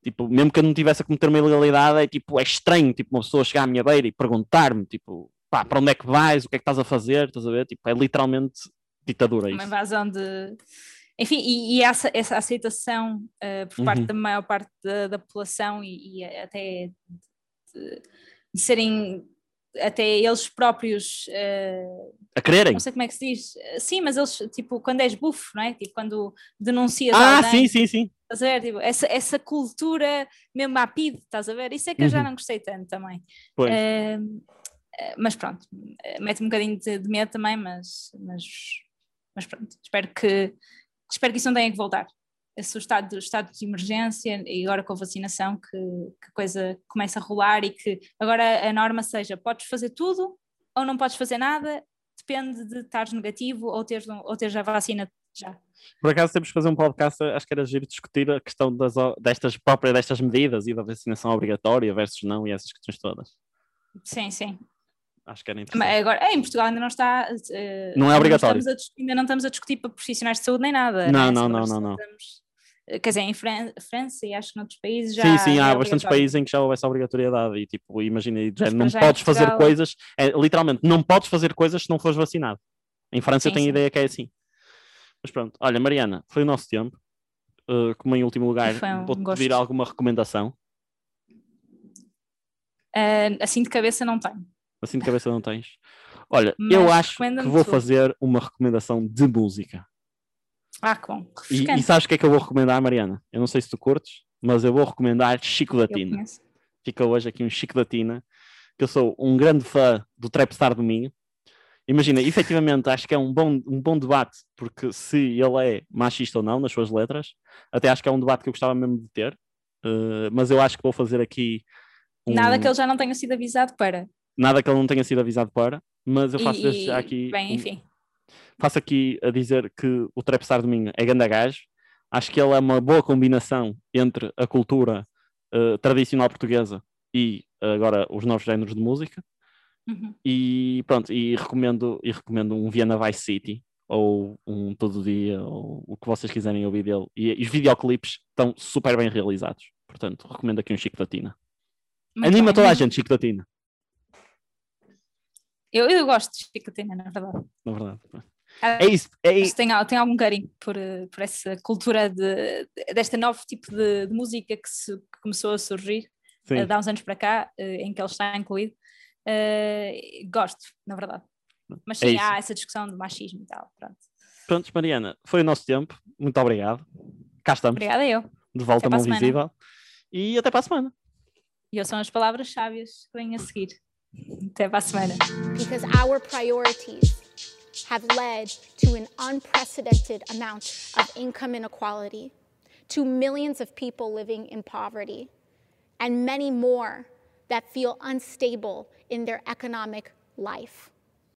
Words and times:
Tipo, 0.03 0.29
mesmo 0.29 0.53
que 0.53 0.61
eu 0.61 0.63
não 0.63 0.73
tivesse 0.73 1.03
a 1.03 1.05
cometer 1.05 1.29
uma 1.29 1.39
ilegalidade, 1.39 1.99
é 1.99 2.07
tipo, 2.07 2.39
é 2.39 2.43
estranho, 2.43 2.93
tipo, 2.93 3.15
uma 3.15 3.23
pessoa 3.23 3.45
chegar 3.45 3.65
à 3.65 3.67
minha 3.67 3.83
beira 3.83 4.07
e 4.07 4.13
perguntar-me, 4.13 4.87
tipo, 4.87 5.31
pá, 5.51 5.65
para 5.65 5.81
onde 5.81 5.91
é 5.91 5.95
que 5.95 6.07
vais, 6.07 6.45
o 6.45 6.49
que 6.49 6.57
é 6.57 6.59
que 6.59 6.63
estás 6.63 6.79
a 6.79 6.85
fazer, 6.85 7.29
estás 7.29 7.47
a 7.47 7.51
ver? 7.51 7.67
Tipo, 7.67 7.89
é 7.89 7.93
literalmente 7.93 8.61
ditadura 9.07 9.49
uma 9.49 9.57
isso. 9.57 9.67
invasão 9.67 10.09
de. 10.09 10.57
Enfim, 11.19 11.39
e, 11.39 11.79
e 11.79 11.83
essa, 11.83 12.11
essa 12.13 12.37
aceitação 12.37 13.25
eh, 13.41 13.65
por 13.67 13.85
parte 13.85 14.01
Uhum. 14.01 14.07
da 14.07 14.15
maior 14.15 14.43
parte 14.43 14.71
da, 14.85 15.09
da 15.09 15.19
população 15.19 15.83
e, 15.83 16.19
e 16.19 16.25
até 16.25 16.91
de, 17.75 18.03
de 18.55 18.61
serem 18.61 19.27
até 19.81 20.07
eles 20.19 20.49
próprios, 20.49 21.27
eh, 21.29 21.87
A 22.37 22.41
quererem. 22.41 22.73
não 22.75 22.81
sei 22.81 22.93
como 22.93 23.03
é 23.03 23.09
que 23.09 23.15
se 23.15 23.27
diz, 23.35 23.55
sim, 23.79 24.01
mas 24.01 24.17
eles, 24.17 24.37
tipo, 24.55 24.81
quando 24.81 25.01
és 25.03 25.15
bufo, 25.15 25.51
não 25.55 25.63
é? 25.63 25.75
Tipo, 25.75 25.93
quando 25.95 26.35
denuncias 26.61 27.15
Ah, 27.17 27.37
alguém, 27.39 27.67
sim, 27.67 27.69
sim, 27.69 27.87
sim. 27.87 28.11
estás 28.23 28.43
a 28.43 28.47
ver? 28.47 28.61
Tipo, 28.63 28.81
essa, 28.81 29.07
essa 29.07 29.39
cultura 29.39 30.27
mesmo 30.55 30.79
à 30.79 30.87
PID, 30.87 31.19
estás 31.19 31.49
a 31.49 31.55
ver? 31.55 31.73
Isso 31.73 31.91
é 31.91 31.95
que 31.95 32.05
eu 32.05 32.09
já 32.09 32.19
Uhum. 32.19 32.25
não 32.25 32.33
gostei 32.33 32.59
tanto 32.61 32.89
também. 32.89 33.23
Pois. 33.55 33.73
Eh, 33.75 34.19
mas 35.19 35.37
pronto, 35.37 35.67
mete 36.21 36.43
um 36.43 36.47
bocadinho 36.47 36.79
de, 36.79 36.99
de 36.99 37.09
medo 37.09 37.31
também, 37.31 37.55
mas, 37.57 38.11
mas, 38.19 38.45
mas 39.35 39.45
pronto, 39.45 39.77
espero 39.83 40.09
que, 40.15 40.55
espero 41.11 41.33
que 41.33 41.39
isso 41.39 41.49
não 41.49 41.55
tenha 41.55 41.71
que 41.71 41.77
voltar. 41.77 42.07
Esse 42.57 42.77
o 42.77 42.79
estado, 42.79 43.19
estado 43.19 43.53
de 43.53 43.67
emergência 43.67 44.43
e 44.47 44.65
agora 44.65 44.83
com 44.83 44.93
a 44.95 44.97
vacinação 44.97 45.57
que, 45.57 45.71
que 45.71 46.29
a 46.29 46.33
coisa 46.33 46.79
começa 46.89 47.19
a 47.19 47.23
rolar 47.23 47.65
e 47.65 47.71
que 47.71 48.01
agora 48.19 48.67
a 48.69 48.73
norma 48.73 49.03
seja 49.03 49.37
podes 49.37 49.67
fazer 49.67 49.91
tudo 49.91 50.39
ou 50.75 50.85
não 50.85 50.97
podes 50.97 51.17
fazer 51.17 51.39
nada, 51.39 51.83
depende 52.17 52.65
de 52.65 52.81
estares 52.81 53.13
negativo 53.13 53.67
ou 53.67 53.85
teres, 53.85 54.09
ou 54.09 54.37
teres 54.37 54.57
a 54.57 54.63
vacina 54.63 55.11
já. 55.35 55.57
Por 56.01 56.11
acaso 56.11 56.33
temos 56.33 56.49
que 56.49 56.55
fazer 56.55 56.69
um 56.69 56.75
podcast, 56.75 57.23
acho 57.23 57.47
que 57.47 57.55
era 57.55 57.65
giro 57.65 57.87
discutir 57.87 58.31
a 58.31 58.41
questão 58.41 58.75
das, 58.75 58.95
destas 59.21 59.57
próprias 59.57 59.95
destas 59.95 60.21
medidas 60.21 60.67
e 60.67 60.75
da 60.75 60.83
vacinação 60.83 61.31
obrigatória 61.31 61.95
versus 61.95 62.23
não 62.23 62.47
e 62.47 62.53
essas 62.53 62.73
questões 62.73 62.99
todas. 62.99 63.37
Sim, 64.03 64.31
sim. 64.31 64.59
Acho 65.27 65.45
que 65.45 65.51
era 65.51 65.59
Mas 65.61 65.69
interessante. 65.69 65.99
agora, 66.01 66.33
em 66.33 66.41
Portugal 66.41 66.67
ainda 66.67 66.81
não 66.81 66.87
está. 66.87 67.29
eh, 67.51 67.95
Não 67.97 68.11
é 68.13 68.17
obrigatório. 68.17 68.61
dis- 68.63 68.93
ainda 68.99 69.15
não 69.15 69.23
estamos 69.25 69.45
a 69.45 69.49
discutir 69.49 69.77
para 69.79 69.91
profissionais 69.91 70.39
de 70.39 70.45
saúde 70.45 70.63
nem 70.63 70.71
nada. 70.73 71.11
Não, 71.11 71.27
né? 71.27 71.33
não, 71.33 71.49
não, 71.49 71.67
não, 71.67 71.81
não. 71.81 71.95
estamos- 71.95 72.43
eh, 72.87 72.99
quer 73.01 73.11
dizer, 73.11 73.21
em 73.23 73.35
Fran- 73.35 73.73
França 73.91 74.25
e 74.25 74.33
acho 74.33 74.53
que 74.53 74.57
noutros 74.59 74.79
países 74.81 75.17
já. 75.17 75.23
sim, 75.25 75.37
sim, 75.39 75.59
há 75.59 75.71
é 75.71 75.75
bastantes 75.77 76.07
países 76.09 76.35
em 76.37 76.45
que 76.45 76.51
já 76.53 76.61
houve 76.61 76.75
essa 76.75 76.87
obrigatoriedade 76.87 77.59
e 77.59 77.67
tipo, 77.67 78.01
imagina, 78.01 78.39
Mas 78.57 78.73
não 78.73 78.89
já 78.89 79.01
em 79.01 79.03
podes 79.03 79.23
fazer 79.23 79.47
Portugal- 79.47 79.67
coisas, 79.67 79.97
é, 80.17 80.29
literalmente, 80.29 80.81
não 80.85 81.03
podes 81.03 81.29
fazer 81.29 81.53
coisas 81.55 81.83
se 81.83 81.91
não 81.91 81.99
fores 81.99 82.17
vacinado. 82.17 82.61
Em 83.13 83.21
França 83.21 83.49
eu 83.49 83.51
Sim, 83.51 83.55
tenho 83.55 83.65
sim. 83.65 83.71
ideia 83.71 83.91
que 83.91 83.99
é 83.99 84.05
assim. 84.05 84.31
Mas 85.23 85.33
pronto, 85.33 85.57
olha, 85.61 85.81
Mariana, 85.81 86.25
foi 86.29 86.43
o 86.43 86.47
nosso 86.47 86.69
tempo. 86.69 86.97
Uh, 87.69 87.97
como 87.99 88.15
em 88.15 88.23
último 88.23 88.47
lugar, 88.47 88.75
um 88.75 89.05
vou-te 89.05 89.25
pedir 89.25 89.53
alguma 89.53 89.85
recomendação. 89.85 90.55
Eh, 92.95 93.37
assim 93.43 93.63
de 93.63 93.69
cabeça 93.69 94.05
não 94.05 94.19
tenho. 94.21 94.47
Assim 94.83 94.99
de 94.99 95.05
cabeça 95.05 95.31
não 95.31 95.41
tens. 95.41 95.79
Olha, 96.31 96.55
Mas 96.59 96.71
eu 96.73 96.93
acho 96.93 97.17
que 97.17 97.43
vou 97.49 97.65
fazer 97.65 98.17
uma 98.21 98.39
recomendação 98.41 99.07
de 99.07 99.27
música. 99.27 99.87
Ah, 100.83 100.95
que 100.97 101.07
bom. 101.09 101.27
E, 101.51 101.65
e 101.79 101.83
sabes 101.83 102.05
o 102.05 102.09
que 102.09 102.15
é 102.15 102.19
que 102.19 102.27
eu 102.27 102.31
vou 102.31 102.39
recomendar, 102.39 102.81
Mariana? 102.83 103.23
Eu 103.33 103.41
não 103.41 103.47
sei 103.47 103.61
se 103.61 103.69
tu 103.71 103.79
curtes, 103.79 104.25
mas 104.41 104.65
eu 104.65 104.73
vou 104.73 104.85
recomendar 104.85 105.43
Chico 105.43 105.77
da 105.77 105.85
Eu 105.85 105.89
Tina. 105.89 106.17
conheço. 106.17 106.41
Fica 106.85 107.05
hoje 107.07 107.29
aqui 107.29 107.43
um 107.43 107.51
Chico 107.51 107.75
da 107.75 107.85
Tina, 107.85 108.23
que 108.77 108.85
eu 108.85 108.89
sou 108.89 109.15
um 109.19 109.37
grande 109.37 109.65
fã 109.65 110.05
do 110.17 110.29
Trapstar 110.29 110.75
do 110.75 110.83
Minho. 110.83 111.13
Imagina, 111.89 112.21
efetivamente, 112.21 112.91
acho 112.91 113.07
que 113.09 113.15
é 113.15 113.19
um 113.19 113.33
bom, 113.33 113.61
um 113.67 113.81
bom 113.81 113.97
debate, 113.99 114.39
porque 114.57 114.93
se 114.93 115.17
ele 115.41 115.65
é 115.65 115.83
machista 115.91 116.39
ou 116.39 116.43
não 116.45 116.59
nas 116.61 116.73
suas 116.73 116.91
letras, 116.91 117.35
até 117.73 117.89
acho 117.89 118.03
que 118.03 118.09
é 118.09 118.13
um 118.13 118.19
debate 118.21 118.43
que 118.43 118.49
eu 118.49 118.53
gostava 118.53 118.75
mesmo 118.75 118.99
de 118.99 119.09
ter, 119.15 119.39
eh, 119.85 120.29
mas 120.33 120.51
eu 120.51 120.61
acho 120.61 120.77
que 120.77 120.83
vou 120.83 120.93
fazer 120.93 121.21
aqui 121.21 121.63
um- 122.27 122.35
Nada 122.35 122.59
que 122.59 122.67
ele 122.67 122.75
já 122.75 122.87
não 122.89 122.97
tenha 122.97 123.15
sido 123.15 123.33
avisado 123.33 123.75
para. 123.77 124.09
Nada 124.37 124.63
que 124.63 124.69
ele 124.71 124.79
não 124.79 124.87
tenha 124.87 125.03
sido 125.05 125.21
avisado 125.21 125.51
para, 125.51 125.83
mas 126.05 126.33
eu 126.35 126.41
faço 126.41 126.67
E- 126.67 126.91
aqui 126.91 127.31
Bem, 127.31 127.55
enfim. 127.55 127.83
faço 128.59 128.79
aqui 128.79 129.19
a 129.23 129.31
dizer 129.31 129.73
que 129.79 130.07
o 130.15 130.23
Trapstar 130.23 130.63
do 130.63 130.69
Minho 130.69 130.93
é 130.97 131.05
ganda 131.05 131.27
gajo. 131.27 131.61
Acho 132.11 132.31
que 132.31 132.41
ele 132.41 132.53
é 132.53 132.59
uma 132.59 132.81
boa 132.81 133.03
combinação 133.03 133.77
entre 133.93 134.33
a 134.37 134.47
cultura 134.47 135.07
eh, 135.53 135.77
tradicional 135.79 136.29
portuguesa 136.29 136.83
e 137.15 137.45
agora 137.61 138.07
os 138.11 138.25
novos 138.25 138.45
géneros 138.45 138.75
de 138.75 138.81
música. 138.81 139.23
Uhum. 139.89 140.15
E 140.25 140.83
pronto, 140.87 141.13
e 141.13 141.37
recomendo, 141.37 142.01
e 142.03 142.11
recomendo 142.13 142.55
um 142.55 142.71
Viena 142.71 142.99
Vice 142.99 143.21
City 143.23 143.63
ou 143.89 144.39
um 144.47 144.75
Todo 144.75 145.03
Dia, 145.03 145.41
ou 145.43 145.85
o 145.87 145.97
que 145.97 146.07
vocês 146.09 146.31
quiserem 146.33 146.65
ouvir 146.67 146.83
dele. 146.83 147.07
E, 147.17 147.33
e 147.41 147.43
os 147.43 147.49
videoclipes 147.49 148.19
estão 148.31 148.53
super 148.57 148.97
bem 148.97 149.09
realizados. 149.09 149.71
Portanto, 149.87 150.27
recomendo 150.29 150.59
aqui 150.59 150.73
um 150.73 150.77
Chico 150.77 150.97
da 150.97 151.07
Tina. 151.07 151.37
Muito 152.17 152.27
Anima 152.29 152.47
bem. 152.47 152.55
toda 152.55 152.69
a 152.71 152.75
gente, 152.75 152.95
Chico 152.97 153.09
da 153.09 153.17
Tina, 153.19 153.47
Eu, 155.77 155.91
eu 155.91 156.07
gosto 156.07 156.33
de 156.33 156.45
Chicotina, 156.53 156.95
na 156.97 157.05
verdade. 157.11 157.45
na 157.65 157.73
verdade. 157.73 158.01
Ah, 158.63 158.79
É 158.83 158.87
isso. 158.87 159.09
É, 159.23 159.33
tenho, 159.51 159.85
tenho 159.85 160.01
algum 160.01 160.17
carinho 160.17 160.51
por, 160.59 160.77
eh, 160.77 161.07
por 161.09 161.23
essa 161.23 161.57
cultura 161.63 162.09
de, 162.09 162.65
de- 162.75 162.95
deste 162.95 163.17
novo 163.17 163.41
tipo 163.47 163.71
de, 163.71 164.07
de 164.07 164.15
música 164.15 164.57
que, 164.57 164.69
se- 164.69 164.97
que 164.97 165.21
começou 165.23 165.53
a 165.53 165.59
surgir 165.59 166.11
sim. 166.45 166.55
eh, 166.57 166.65
de 166.65 166.73
há 166.73 166.79
uns 166.79 166.89
anos 166.89 167.03
para 167.03 167.15
cá, 167.17 167.51
eh, 167.59 167.83
em 167.83 167.93
que 167.93 168.01
ele 168.01 168.07
está 168.11 168.35
incluído. 168.37 168.75
Eh, 169.27 170.23
gosto, 170.33 170.65
na 170.87 170.95
verdade. 170.97 171.23
Mas 171.85 172.01
É 172.03 172.07
sim, 172.09 172.15
isso. 172.15 172.25
há 172.25 172.39
essa 172.39 172.55
discussão 172.55 172.87
de 172.89 172.97
machismo 172.97 173.43
e 173.43 173.47
tal. 173.47 173.71
Pronto. 173.79 173.97
Pronto, 174.47 174.71
Mariana, 174.75 175.19
foi 175.27 175.41
o 175.41 175.45
nosso 175.45 175.67
tempo. 175.67 176.01
Muito 176.19 176.39
obrigado. 176.41 176.87
Cá 177.45 177.53
estamos, 177.55 177.75
Obrigada 177.77 178.07
eu. 178.07 178.23
de 178.55 178.65
volta 178.65 178.89
para 178.89 178.99
mão 178.99 179.05
visível. 179.05 179.51
E 180.13 180.39
até 180.39 180.51
para 180.51 180.61
a 180.61 180.63
semana. 180.63 180.93
E 181.73 181.79
eu 181.79 181.85
são 181.85 181.99
as 181.99 182.09
palavras 182.09 182.53
sábias 182.53 183.09
que 183.13 183.19
vêm 183.19 183.35
a 183.35 183.39
seguir. 183.39 183.69
A 184.59 184.69
because 185.59 185.85
our 185.97 186.19
priorities 186.19 187.21
have 187.89 188.03
led 188.17 188.49
to 188.79 188.95
an 188.95 189.07
unprecedented 189.19 190.23
amount 190.31 190.93
of 190.97 191.11
income 191.15 191.55
inequality, 191.55 192.33
to 192.89 193.05
millions 193.05 193.61
of 193.61 193.77
people 193.77 194.15
living 194.15 194.47
in 194.47 194.63
poverty, 194.63 195.29
and 196.01 196.25
many 196.25 196.51
more 196.51 197.07
that 197.49 197.71
feel 197.73 197.99
unstable 198.01 198.89
in 199.11 199.27
their 199.27 199.43
economic 199.47 200.13
life. 200.39 200.91